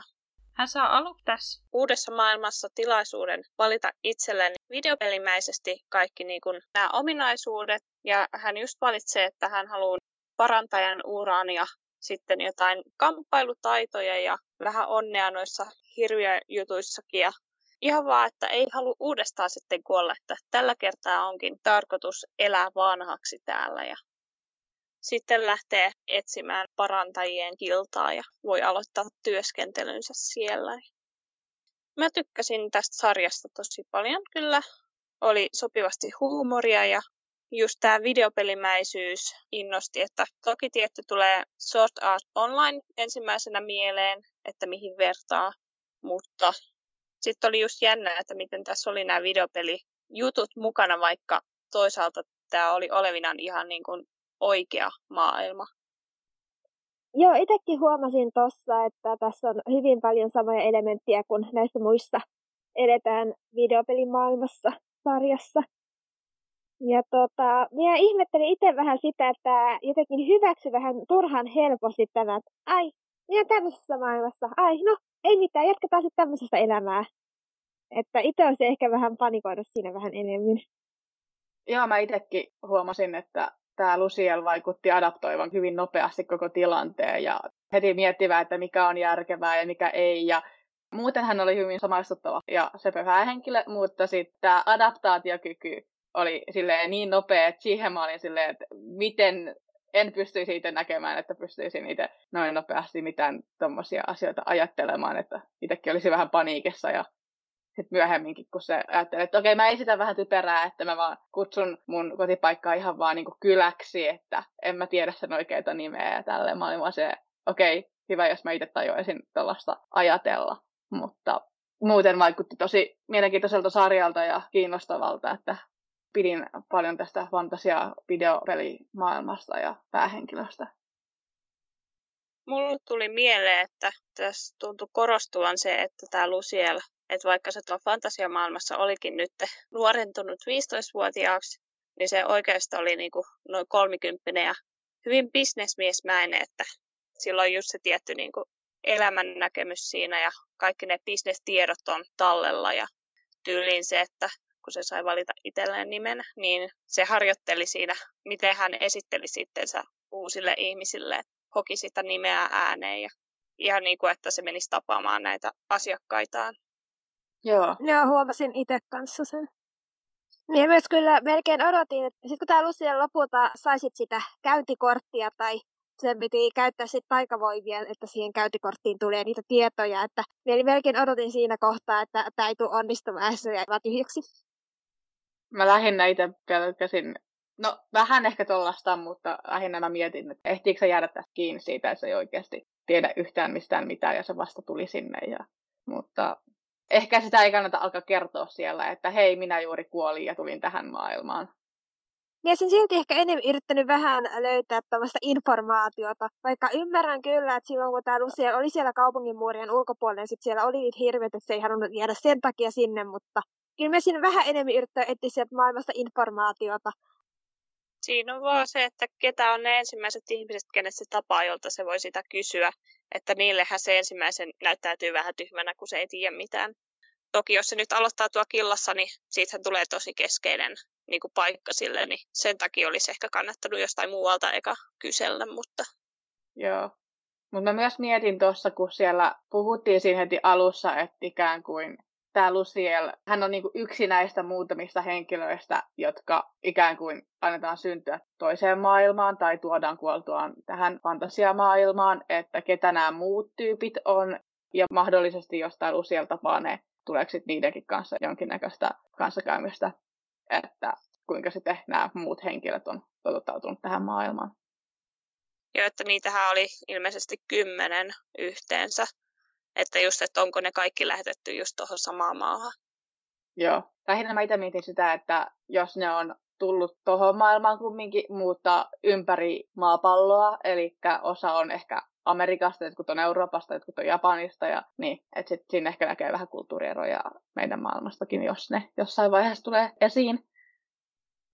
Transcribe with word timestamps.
hän 0.59 0.67
saa 0.67 0.97
aluksi 0.97 1.25
tässä 1.25 1.63
uudessa 1.73 2.11
maailmassa 2.11 2.67
tilaisuuden 2.75 3.43
valita 3.57 3.91
itselleen 4.03 4.53
videopelimäisesti 4.69 5.79
kaikki 5.89 6.23
niin 6.23 6.41
kuin 6.41 6.61
nämä 6.73 6.89
ominaisuudet. 6.93 7.88
Ja 8.03 8.27
hän 8.33 8.57
just 8.57 8.81
valitsee, 8.81 9.25
että 9.25 9.49
hän 9.49 9.67
haluaa 9.67 9.97
parantajan 10.37 11.01
uraan 11.05 11.49
ja 11.49 11.65
sitten 11.99 12.41
jotain 12.41 12.83
kamppailutaitoja 12.97 14.19
ja 14.19 14.37
vähän 14.63 14.87
onnea 14.87 15.31
noissa 15.31 15.65
jutuissakin. 16.47 17.21
Ja 17.21 17.31
ihan 17.81 18.05
vaan, 18.05 18.27
että 18.27 18.47
ei 18.47 18.67
halua 18.73 18.95
uudestaan 18.99 19.49
sitten 19.49 19.83
kuolla, 19.83 20.13
että 20.21 20.35
tällä 20.51 20.75
kertaa 20.79 21.27
onkin 21.27 21.59
tarkoitus 21.63 22.25
elää 22.39 22.67
vanhaksi 22.75 23.39
täällä. 23.45 23.85
Ja 23.85 23.95
sitten 25.01 25.45
lähtee 25.45 25.91
etsimään 26.07 26.67
parantajien 26.75 27.57
kiltaa 27.57 28.13
ja 28.13 28.23
voi 28.43 28.61
aloittaa 28.61 29.05
työskentelynsä 29.23 30.13
siellä. 30.15 30.79
Mä 31.97 32.09
tykkäsin 32.13 32.71
tästä 32.71 32.97
sarjasta 32.97 33.47
tosi 33.55 33.83
paljon 33.91 34.21
kyllä. 34.33 34.61
Oli 35.21 35.49
sopivasti 35.53 36.11
huumoria 36.19 36.85
ja 36.85 37.01
just 37.51 37.75
tämä 37.79 37.99
videopelimäisyys 38.03 39.35
innosti, 39.51 40.01
että 40.01 40.25
toki 40.45 40.69
tietty 40.69 41.01
tulee 41.07 41.43
Sword 41.57 41.97
Art 42.01 42.23
Online 42.35 42.79
ensimmäisenä 42.97 43.61
mieleen, 43.61 44.21
että 44.45 44.67
mihin 44.67 44.97
vertaa, 44.97 45.51
mutta 46.01 46.53
sitten 47.21 47.47
oli 47.47 47.59
just 47.59 47.81
jännä, 47.81 48.19
että 48.19 48.35
miten 48.35 48.63
tässä 48.63 48.89
oli 48.89 49.03
nämä 49.03 49.21
videopelijutut 49.21 50.49
mukana, 50.55 50.99
vaikka 50.99 51.41
toisaalta 51.71 52.21
tämä 52.49 52.73
oli 52.73 52.89
olevinaan 52.91 53.39
ihan 53.39 53.69
niin 53.69 53.83
kuin 53.83 54.05
oikea 54.39 54.89
maailma. 55.09 55.65
Joo, 57.13 57.33
itsekin 57.33 57.79
huomasin 57.79 58.31
tuossa, 58.33 58.85
että 58.85 59.17
tässä 59.19 59.49
on 59.49 59.61
hyvin 59.69 60.01
paljon 60.01 60.31
samoja 60.33 60.61
elementtejä 60.61 61.23
kuin 61.27 61.47
näissä 61.53 61.79
muissa 61.79 62.21
eletään 62.75 63.33
videopelimaailmassa 63.55 64.71
sarjassa. 65.03 65.61
Ja 66.81 67.03
tota, 67.09 67.67
minä 67.71 67.95
ihmettelin 67.95 68.47
itse 68.47 68.75
vähän 68.75 68.97
sitä, 69.01 69.29
että 69.29 69.79
jotenkin 69.81 70.27
hyväksy 70.27 70.71
vähän 70.71 70.95
turhan 71.07 71.47
helposti 71.47 72.07
tämä, 72.13 72.35
että 72.35 72.51
ai, 72.65 72.91
minä 73.27 73.45
tämmöisessä 73.45 73.97
maailmassa, 73.97 74.49
ai, 74.57 74.77
no, 74.77 74.97
ei 75.23 75.37
mitään, 75.37 75.67
jatketaan 75.67 76.01
sitten 76.01 76.23
tämmöisestä 76.23 76.57
elämää. 76.57 77.03
Että 77.91 78.19
itse 78.19 78.45
olisi 78.45 78.65
ehkä 78.65 78.91
vähän 78.91 79.17
panikoida 79.17 79.63
siinä 79.63 79.93
vähän 79.93 80.13
enemmän. 80.13 80.57
Joo, 81.67 81.87
mä 81.87 81.97
itsekin 81.97 82.47
huomasin, 82.67 83.15
että 83.15 83.51
tämä 83.75 83.97
Luciel 83.97 84.43
vaikutti 84.43 84.91
adaptoivan 84.91 85.49
hyvin 85.53 85.75
nopeasti 85.75 86.23
koko 86.23 86.49
tilanteen 86.49 87.23
ja 87.23 87.39
heti 87.73 87.93
miettivää, 87.93 88.41
että 88.41 88.57
mikä 88.57 88.87
on 88.87 88.97
järkevää 88.97 89.59
ja 89.59 89.67
mikä 89.67 89.89
ei. 89.89 90.27
Ja 90.27 90.41
muuten 90.93 91.25
hän 91.25 91.39
oli 91.39 91.55
hyvin 91.55 91.79
samaistuttava 91.79 92.41
ja 92.51 92.71
se 92.77 92.91
henkilö, 93.25 93.63
mutta 93.67 94.07
sitten 94.07 94.37
tämä 94.41 94.63
adaptaatiokyky 94.65 95.88
oli 96.13 96.43
silleen 96.51 96.89
niin 96.89 97.09
nopea, 97.09 97.47
että 97.47 97.61
siihen 97.61 97.93
mä 97.93 98.03
olin 98.03 98.19
silleen, 98.19 98.49
että 98.49 98.65
miten 98.75 99.55
en 99.93 100.13
pystyisi 100.13 100.55
itse 100.55 100.71
näkemään, 100.71 101.17
että 101.17 101.35
pystyisin 101.35 101.87
itse 101.87 102.09
noin 102.31 102.53
nopeasti 102.53 103.01
mitään 103.01 103.39
tuommoisia 103.59 104.03
asioita 104.07 104.41
ajattelemaan, 104.45 105.17
että 105.17 105.41
itsekin 105.61 105.91
olisi 105.91 106.11
vähän 106.11 106.29
paniikissa 106.29 106.91
ja 106.91 107.05
sitten 107.75 107.97
myöhemminkin, 107.97 108.45
kun 108.51 108.61
se 108.61 108.83
ajattelee, 108.87 109.23
että 109.23 109.37
okei, 109.37 109.55
mä 109.55 109.67
esitän 109.67 109.99
vähän 109.99 110.15
typerää, 110.15 110.63
että 110.63 110.85
mä 110.85 110.97
vaan 110.97 111.17
kutsun 111.31 111.77
mun 111.87 112.17
kotipaikkaa 112.17 112.73
ihan 112.73 112.97
vaan 112.97 113.15
niin 113.15 113.25
kyläksi, 113.39 114.07
että 114.07 114.43
en 114.61 114.75
mä 114.75 114.87
tiedä 114.87 115.11
sen 115.11 115.33
oikeita 115.33 115.73
nimeä 115.73 116.15
ja 116.15 116.23
tälleen. 116.23 116.57
Mä 116.57 116.67
olin 116.67 116.79
vaan 116.79 116.93
se, 116.93 117.13
okei, 117.45 117.89
hyvä, 118.09 118.27
jos 118.27 118.43
mä 118.43 118.51
itse 118.51 118.65
tajuaisin 118.65 119.19
tällaista 119.33 119.77
ajatella. 119.91 120.57
Mutta 120.91 121.41
muuten 121.81 122.19
vaikutti 122.19 122.55
tosi 122.55 122.97
mielenkiintoiselta 123.07 123.69
sarjalta 123.69 124.23
ja 124.23 124.41
kiinnostavalta, 124.51 125.31
että 125.31 125.55
pidin 126.13 126.45
paljon 126.71 126.97
tästä 126.97 127.27
fantasia 127.31 127.95
videopelimaailmasta 128.09 129.59
ja 129.59 129.75
päähenkilöstä. 129.91 130.67
Mulle 132.47 132.77
tuli 132.87 133.09
mieleen, 133.09 133.65
että 133.65 133.91
tässä 134.15 134.55
tuntui 134.59 134.87
korostuvan 134.91 135.57
se, 135.57 135.81
että 135.81 136.05
tämä 136.11 136.29
Luciel, 136.29 136.79
että 137.09 137.27
vaikka 137.27 137.51
se 137.51 137.61
tuolla 137.65 137.81
fantasiamaailmassa 137.85 138.77
olikin 138.77 139.17
nyt 139.17 139.31
nuorentunut 139.71 140.39
15-vuotiaaksi, 140.41 141.59
niin 141.99 142.09
se 142.09 142.25
oikeastaan 142.25 142.81
oli 142.81 142.95
niin 142.95 143.11
kuin 143.11 143.25
noin 143.49 143.65
kolmikymppinen 143.67 144.45
ja 144.45 144.53
hyvin 145.05 145.31
bisnesmiesmäinen, 145.31 146.41
että 146.41 146.63
silloin 147.19 147.53
just 147.53 147.67
se 147.71 147.79
tietty 147.83 148.15
niin 148.15 148.31
kuin 148.31 148.45
elämän 148.83 149.33
näkemys 149.33 149.79
siinä 149.89 150.21
ja 150.21 150.31
kaikki 150.57 150.85
ne 150.85 150.97
bisnestiedot 151.05 151.87
on 151.87 152.03
tallella 152.17 152.73
ja 152.73 152.87
tyyliin 153.43 153.85
se, 153.85 154.01
että 154.01 154.29
kun 154.65 154.71
se 154.73 154.83
sai 154.83 155.05
valita 155.05 155.33
itselleen 155.43 155.89
nimen, 155.89 156.21
niin 156.35 156.69
se 156.85 157.03
harjoitteli 157.03 157.65
siinä, 157.65 157.93
miten 158.25 158.55
hän 158.55 158.73
esitteli 158.79 159.27
sittensä 159.27 159.83
uusille 160.11 160.53
ihmisille, 160.57 161.21
hoki 161.55 161.77
sitä 161.77 162.03
nimeä 162.03 162.49
ääneen 162.51 163.01
ja 163.01 163.09
ihan 163.57 163.83
niin 163.83 163.97
kuin, 163.97 164.11
että 164.11 164.31
se 164.31 164.41
menisi 164.41 164.69
tapaamaan 164.69 165.23
näitä 165.23 165.51
asiakkaitaan. 165.69 166.55
Joo. 167.43 167.75
Joo, 167.79 168.07
huomasin 168.07 168.55
itse 168.55 168.77
kanssa 168.89 169.25
sen. 169.25 169.47
Niin 170.47 170.69
myös 170.69 170.83
kyllä 170.89 171.21
melkein 171.21 171.61
odotin, 171.61 172.05
että 172.05 172.19
sitten 172.21 172.37
kun 172.39 172.47
tämä 172.47 172.67
Lucia 172.67 172.99
lopulta 172.99 173.51
saisit 173.55 173.95
sitä 173.95 174.21
käyntikorttia 174.41 175.29
tai 175.37 175.59
sen 176.01 176.19
piti 176.19 176.49
käyttää 176.55 176.87
sitten 176.87 177.09
taikavoimia, 177.09 177.79
että 177.79 178.07
siihen 178.07 178.33
käyntikorttiin 178.33 178.99
tulee 178.99 179.23
niitä 179.23 179.41
tietoja, 179.47 180.03
että 180.03 180.23
melkein 180.63 181.01
odotin 181.01 181.31
siinä 181.31 181.57
kohtaa, 181.59 182.01
että 182.01 182.29
tämä 182.35 182.49
ei 182.49 182.55
tule 182.55 182.69
onnistumaan 182.69 183.31
ja 183.31 183.37
se 183.37 183.53
jää 183.53 183.79
tyhjäksi. 183.83 184.19
Mä 185.49 185.67
lähinnä 185.67 186.05
itse 186.05 186.29
pelkäsin, 186.45 187.15
no 187.57 187.77
vähän 187.93 188.25
ehkä 188.25 188.45
tuollaista, 188.45 188.97
mutta 188.97 189.39
lähinnä 189.47 189.79
mä 189.79 189.89
mietin, 189.89 190.31
että 190.31 190.49
ehtiikö 190.49 190.79
se 190.79 190.87
jäädä 190.87 191.07
tästä 191.07 191.31
kiinni 191.33 191.61
siitä, 191.61 191.91
että 191.91 191.99
se 191.99 192.07
ei 192.07 192.15
oikeasti 192.15 192.67
tiedä 192.85 193.13
yhtään 193.15 193.51
mistään 193.51 193.87
mitään 193.87 194.15
ja 194.15 194.23
se 194.23 194.37
vasta 194.37 194.61
tuli 194.61 194.87
sinne. 194.87 195.19
Ja, 195.27 195.39
mutta 195.85 196.37
ehkä 196.91 197.21
sitä 197.21 197.43
ei 197.43 197.51
kannata 197.51 197.77
alkaa 197.77 198.01
kertoa 198.01 198.45
siellä, 198.45 198.91
että 198.91 199.09
hei, 199.09 199.35
minä 199.35 199.61
juuri 199.61 199.83
kuolin 199.83 200.25
ja 200.25 200.35
tulin 200.35 200.59
tähän 200.59 200.91
maailmaan. 200.91 201.49
Ja 202.43 202.55
sen 202.55 202.69
silti 202.69 202.95
ehkä 202.95 203.15
enemmän 203.15 203.49
yrittänyt 203.49 203.87
vähän 203.87 204.23
löytää 204.23 204.79
tällaista 204.89 205.19
informaatiota, 205.21 206.27
vaikka 206.43 206.69
ymmärrän 206.73 207.21
kyllä, 207.21 207.55
että 207.55 207.67
silloin 207.67 207.91
kun 207.91 208.03
tämä 208.03 208.19
Lucia 208.19 208.57
oli 208.57 208.69
siellä 208.69 208.93
kaupungin 208.93 209.37
muurien 209.37 209.71
ulkopuolella, 209.71 210.21
niin 210.21 210.27
sitten 210.27 210.43
siellä 210.43 210.65
oli 210.65 210.77
niitä 210.77 210.97
hirveitä, 210.99 211.37
että 211.37 211.47
se 211.47 211.53
ei 211.53 211.59
halunnut 211.59 211.93
jäädä 211.93 212.13
sen 212.13 212.41
takia 212.41 212.71
sinne, 212.71 213.03
mutta 213.03 213.41
kyllä 213.79 213.91
me 213.91 213.99
siinä 213.99 214.21
vähän 214.21 214.47
enemmän 214.47 214.75
yrittää 214.75 215.03
etsiä 215.03 215.29
sieltä 215.29 215.55
maailmasta 215.55 215.91
informaatiota. 215.95 216.91
Siinä 218.01 218.35
on 218.35 218.41
vaan 218.41 218.67
se, 218.67 218.83
että 218.83 219.05
ketä 219.19 219.51
on 219.51 219.63
ne 219.63 219.79
ensimmäiset 219.79 220.23
ihmiset, 220.29 220.63
kenet 220.73 220.95
se 220.95 221.05
tapaa, 221.09 221.43
jolta 221.43 221.69
se 221.69 221.85
voi 221.85 221.99
sitä 221.99 222.23
kysyä. 222.31 222.71
Että 223.15 223.35
niillehän 223.35 223.79
se 223.79 223.97
ensimmäisen 223.97 224.49
näyttäytyy 224.63 225.13
vähän 225.13 225.35
tyhmänä, 225.35 225.73
kun 225.73 225.87
se 225.87 225.97
ei 225.97 226.07
tiedä 226.07 226.37
mitään. 226.37 226.73
Toki 227.31 227.53
jos 227.53 227.67
se 227.67 227.75
nyt 227.75 227.93
aloittaa 227.93 228.29
tuo 228.29 228.43
killassa, 228.49 228.93
niin 228.93 229.09
siitähän 229.29 229.63
tulee 229.63 229.83
tosi 229.89 230.13
keskeinen 230.13 230.75
niin 231.07 231.19
kuin 231.19 231.31
paikka 231.35 231.73
sille, 231.73 232.05
niin 232.05 232.19
sen 232.33 232.57
takia 232.57 232.87
olisi 232.87 233.11
ehkä 233.11 233.27
kannattanut 233.31 233.79
jostain 233.79 234.09
muualta 234.09 234.51
eka 234.51 234.75
kysellä, 234.99 235.45
mutta... 235.45 235.83
Joo. 236.55 236.89
Mutta 237.51 237.63
mä 237.63 237.73
myös 237.73 237.99
mietin 237.99 238.39
tuossa, 238.39 238.71
kun 238.71 238.91
siellä 238.91 239.35
puhuttiin 239.49 240.01
siinä 240.01 240.19
heti 240.19 240.39
alussa, 240.43 240.95
että 240.95 241.17
ikään 241.21 241.63
kuin 241.63 241.97
tämä 242.39 242.53
Luciel, 242.53 243.11
hän 243.27 243.43
on 243.43 243.51
niinku 243.51 243.71
yksi 243.73 244.07
näistä 244.07 244.43
muutamista 244.43 245.01
henkilöistä, 245.01 245.83
jotka 245.97 246.53
ikään 246.63 246.97
kuin 246.97 247.27
annetaan 247.41 247.77
syntyä 247.77 248.19
toiseen 248.37 248.79
maailmaan 248.79 249.37
tai 249.37 249.57
tuodaan 249.57 249.97
kuoltuaan 249.97 250.53
tähän 250.65 250.99
fantasiamaailmaan, 251.03 252.23
että 252.29 252.61
ketä 252.61 252.91
nämä 252.91 253.11
muut 253.11 253.51
tyypit 253.55 253.93
on 254.05 254.39
ja 254.73 254.85
mahdollisesti 254.91 255.59
jos 255.59 255.77
tämä 255.77 255.91
Luciel 255.91 256.25
tapaa 256.25 256.59
ne, 256.59 256.79
tuleeko 257.05 257.29
sitten 257.29 257.53
niidenkin 257.53 257.85
kanssa 257.85 258.15
jonkinnäköistä 258.21 258.89
kanssakäymistä, 259.17 259.91
että 260.49 260.93
kuinka 261.27 261.51
sitten 261.51 261.79
nämä 261.87 262.09
muut 262.13 262.43
henkilöt 262.43 262.87
on 262.87 263.03
totuttautunut 263.23 263.79
tähän 263.81 264.01
maailmaan. 264.01 264.51
Joo, 265.75 265.85
että 265.85 266.03
niitähän 266.03 266.51
oli 266.51 266.67
ilmeisesti 266.87 267.35
kymmenen 267.47 268.07
yhteensä. 268.37 269.05
Että 269.75 269.99
just, 269.99 270.21
että 270.21 270.41
onko 270.41 270.61
ne 270.61 270.71
kaikki 270.71 271.07
lähetetty 271.07 271.51
just 271.51 271.73
tuohon 271.77 271.97
samaan 271.97 272.37
maahan. 272.37 272.71
Joo. 273.57 273.83
Lähinnä 274.07 274.33
mä 274.33 274.41
itse 274.41 274.57
mietin 274.57 274.83
sitä, 274.83 275.13
että 275.13 275.51
jos 275.69 275.97
ne 275.97 276.11
on 276.11 276.35
tullut 276.59 276.97
tuohon 277.05 277.37
maailmaan 277.37 277.77
kumminkin, 277.77 278.23
mutta 278.29 278.89
ympäri 279.03 279.69
maapalloa, 279.75 280.57
eli 280.63 280.97
osa 281.21 281.53
on 281.53 281.71
ehkä 281.71 282.01
Amerikasta, 282.25 282.85
jotkut 282.85 283.09
on 283.09 283.19
Euroopasta, 283.19 283.73
jotkut 283.73 283.99
on 283.99 284.05
Japanista, 284.05 284.67
ja 284.67 284.83
niin, 284.97 285.23
että 285.35 285.49
sitten 285.49 285.65
siinä 285.71 285.89
ehkä 285.89 286.05
näkee 286.05 286.31
vähän 286.31 286.47
kulttuurieroja 286.47 287.21
meidän 287.55 287.81
maailmastakin, 287.81 288.43
jos 288.43 288.71
ne 288.71 288.89
jossain 288.97 289.31
vaiheessa 289.31 289.63
tulee 289.63 289.91
esiin. 290.01 290.48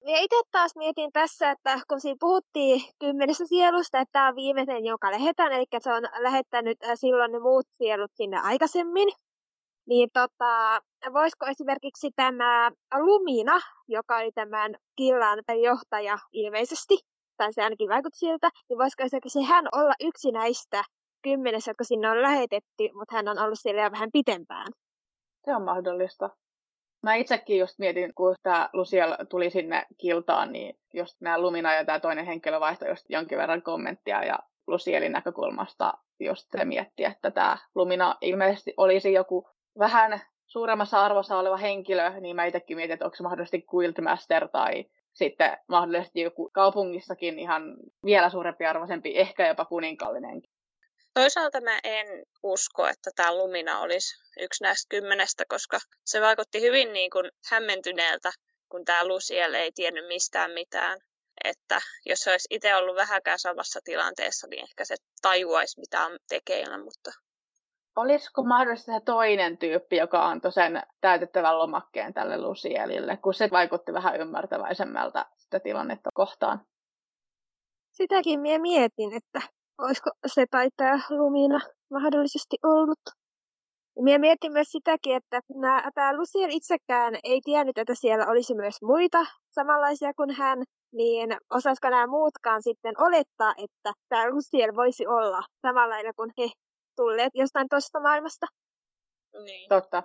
Ja 0.07 0.19
itse 0.19 0.35
taas 0.51 0.75
mietin 0.75 1.11
tässä, 1.11 1.51
että 1.51 1.79
kun 1.87 2.01
siinä 2.01 2.17
puhuttiin 2.19 2.81
kymmenestä 2.99 3.45
sielusta, 3.45 3.99
että 3.99 4.11
tämä 4.11 4.27
on 4.27 4.35
viimeinen, 4.35 4.85
joka 4.85 5.11
lähetään, 5.11 5.51
eli 5.51 5.65
se 5.79 5.93
on 5.93 6.03
lähettänyt 6.19 6.83
äh, 6.83 6.91
silloin 6.95 7.31
ne 7.31 7.39
muut 7.39 7.65
sielut 7.77 8.11
sinne 8.15 8.37
aikaisemmin, 8.37 9.09
niin 9.87 10.09
tota, 10.13 10.79
voisiko 11.13 11.45
esimerkiksi 11.45 12.11
tämä 12.15 12.71
Lumina, 12.97 13.59
joka 13.87 14.17
oli 14.17 14.31
tämän 14.31 14.75
killan 14.95 15.39
johtaja 15.63 16.17
ilmeisesti, 16.31 16.97
tai 17.37 17.53
se 17.53 17.63
ainakin 17.63 17.89
vaikutti 17.89 18.19
siltä, 18.19 18.49
niin 18.69 18.77
voisiko 18.77 19.03
esimerkiksi 19.03 19.41
hän 19.41 19.65
olla 19.71 19.93
yksi 19.99 20.31
näistä 20.31 20.83
kymmenessä, 21.21 21.71
jotka 21.71 21.83
sinne 21.83 22.09
on 22.09 22.21
lähetetty, 22.21 22.83
mutta 22.93 23.15
hän 23.15 23.27
on 23.27 23.39
ollut 23.39 23.59
siellä 23.59 23.81
jo 23.81 23.91
vähän 23.91 24.09
pitempään. 24.13 24.67
Se 25.45 25.55
on 25.55 25.61
mahdollista. 25.61 26.29
Mä 27.05 27.15
itsekin 27.15 27.59
just 27.59 27.79
mietin, 27.79 28.13
kun 28.13 28.35
tämä 28.43 28.69
Luciel 28.73 29.15
tuli 29.29 29.49
sinne 29.49 29.85
kiltaan, 29.97 30.51
niin 30.51 30.79
just 30.93 31.21
nämä 31.21 31.41
Lumina 31.41 31.73
ja 31.73 31.85
tämä 31.85 31.99
toinen 31.99 32.25
henkilö 32.25 32.59
vaihtoi 32.59 32.89
just 32.89 33.05
jonkin 33.09 33.37
verran 33.37 33.61
kommenttia 33.61 34.23
ja 34.23 34.39
Lucielin 34.67 35.11
näkökulmasta 35.11 35.93
just 36.19 36.47
se 36.57 36.65
mietti, 36.65 37.05
että 37.05 37.31
tämä 37.31 37.57
Lumina 37.75 38.15
ilmeisesti 38.21 38.73
olisi 38.77 39.13
joku 39.13 39.49
vähän 39.79 40.21
suuremmassa 40.47 41.05
arvossa 41.05 41.37
oleva 41.37 41.57
henkilö, 41.57 42.19
niin 42.19 42.35
mä 42.35 42.45
itsekin 42.45 42.77
mietin, 42.77 42.93
että 42.93 43.05
onko 43.05 43.15
se 43.15 43.23
mahdollisesti 43.23 43.65
Quiltmaster 43.73 44.47
tai 44.47 44.85
sitten 45.13 45.57
mahdollisesti 45.67 46.21
joku 46.21 46.49
kaupungissakin 46.53 47.39
ihan 47.39 47.77
vielä 48.05 48.29
suurempi 48.29 48.65
arvoisempi, 48.65 49.17
ehkä 49.17 49.47
jopa 49.47 49.65
kuninkallinenkin. 49.65 50.54
Toisaalta 51.19 51.62
mä 51.62 51.80
en 51.84 52.08
usko, 52.43 52.88
että 52.88 53.12
tämä 53.15 53.38
Lumina 53.38 53.80
olisi 53.80 54.15
yksi 54.39 54.63
näistä 54.63 54.86
kymmenestä, 54.89 55.43
koska 55.49 55.80
se 56.06 56.21
vaikutti 56.21 56.62
hyvin 56.62 56.93
niin 56.93 57.10
kuin 57.10 57.32
hämmentyneeltä, 57.51 58.32
kun 58.69 58.86
tämä 58.86 59.08
Luciel 59.08 59.54
ei 59.54 59.71
tiennyt 59.75 60.08
mistään 60.08 60.51
mitään. 60.51 60.99
että 61.43 61.82
jos 62.06 62.19
se 62.19 62.32
olisi 62.32 62.47
itse 62.49 62.75
ollut 62.75 62.95
vähäkään 62.95 63.39
samassa 63.39 63.80
tilanteessa, 63.84 64.47
niin 64.47 64.63
ehkä 64.63 64.86
se 64.86 64.95
tajuaisi, 65.21 65.80
mitä 65.80 66.06
on 66.06 66.17
tekeillä, 66.30 66.78
mutta 66.78 67.12
Olisiko 67.95 68.43
mahdollisesti 68.43 68.91
se 68.91 68.99
toinen 69.06 69.58
tyyppi, 69.58 69.97
joka 69.97 70.25
antoi 70.25 70.51
sen 70.51 70.84
täytettävän 71.01 71.60
lomakkeen 71.60 72.13
tälle 72.13 72.38
Lusielille, 72.38 73.17
kun 73.17 73.34
se 73.34 73.49
vaikutti 73.51 73.93
vähän 73.93 74.21
ymmärtäväisemmältä 74.21 75.25
sitä 75.38 75.60
tilannetta 75.60 76.10
kohtaan? 76.13 76.65
Sitäkin 77.91 78.39
minä 78.39 78.60
mietin, 78.60 79.13
että 79.13 79.41
olisiko 79.77 80.09
se 80.27 80.45
taitaa 80.51 80.99
Lumina 81.09 81.59
mahdollisesti 81.91 82.57
ollut. 82.63 82.99
Minä 83.99 84.17
mietin 84.17 84.53
myös 84.53 84.67
sitäkin, 84.71 85.15
että 85.15 85.41
tämä 85.95 86.17
Luciel 86.17 86.49
itsekään 86.51 87.15
ei 87.23 87.41
tiennyt, 87.43 87.77
että 87.77 87.95
siellä 87.95 88.27
olisi 88.27 88.55
myös 88.55 88.75
muita 88.81 89.25
samanlaisia 89.51 90.13
kuin 90.13 90.31
hän, 90.31 90.63
niin 90.93 91.38
osaisiko 91.49 91.89
nämä 91.89 92.07
muutkaan 92.07 92.63
sitten 92.63 93.01
olettaa, 93.01 93.53
että 93.57 93.93
tämä 94.09 94.29
Luciel 94.29 94.75
voisi 94.75 95.07
olla 95.07 95.43
samanlainen 95.61 96.13
kuin 96.15 96.31
he 96.38 96.49
tulleet 96.95 97.31
jostain 97.33 97.67
toisesta 97.69 97.99
maailmasta. 97.99 98.47
niin. 99.43 99.69
Totta. 99.69 100.03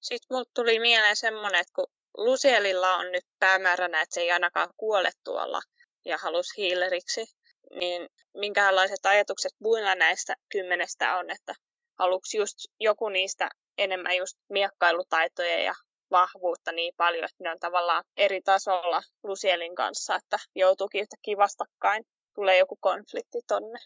Sitten 0.00 0.26
mulle 0.30 0.44
tuli 0.54 0.78
mieleen 0.78 1.16
semmoinen, 1.16 1.60
että 1.60 1.72
kun 1.74 1.86
Lucielilla 2.16 2.94
on 2.94 3.12
nyt 3.12 3.24
päämääränä, 3.38 4.00
että 4.00 4.14
se 4.14 4.20
ei 4.20 4.30
ainakaan 4.30 4.68
kuole 4.76 5.10
tuolla 5.24 5.60
ja 6.04 6.18
halusi 6.18 6.62
hiileriksi, 6.62 7.24
niin 7.70 8.08
minkälaiset 8.34 9.06
ajatukset 9.06 9.52
muilla 9.60 9.94
näistä 9.94 10.34
kymmenestä 10.52 11.16
on, 11.18 11.30
että 11.30 11.54
haluksi 11.98 12.38
just 12.38 12.56
joku 12.80 13.08
niistä 13.08 13.48
enemmän 13.78 14.16
just 14.16 14.38
miekkailutaitoja 14.48 15.62
ja 15.62 15.74
vahvuutta 16.10 16.72
niin 16.72 16.94
paljon, 16.96 17.24
että 17.24 17.44
ne 17.44 17.50
on 17.50 17.58
tavallaan 17.58 18.04
eri 18.16 18.42
tasolla 18.42 19.02
Lucielin 19.22 19.74
kanssa, 19.74 20.16
että 20.16 20.36
joutuukin 20.54 21.00
yhtä 21.00 21.16
kivastakkain, 21.22 22.04
tulee 22.34 22.58
joku 22.58 22.76
konflikti 22.80 23.38
tonne. 23.48 23.78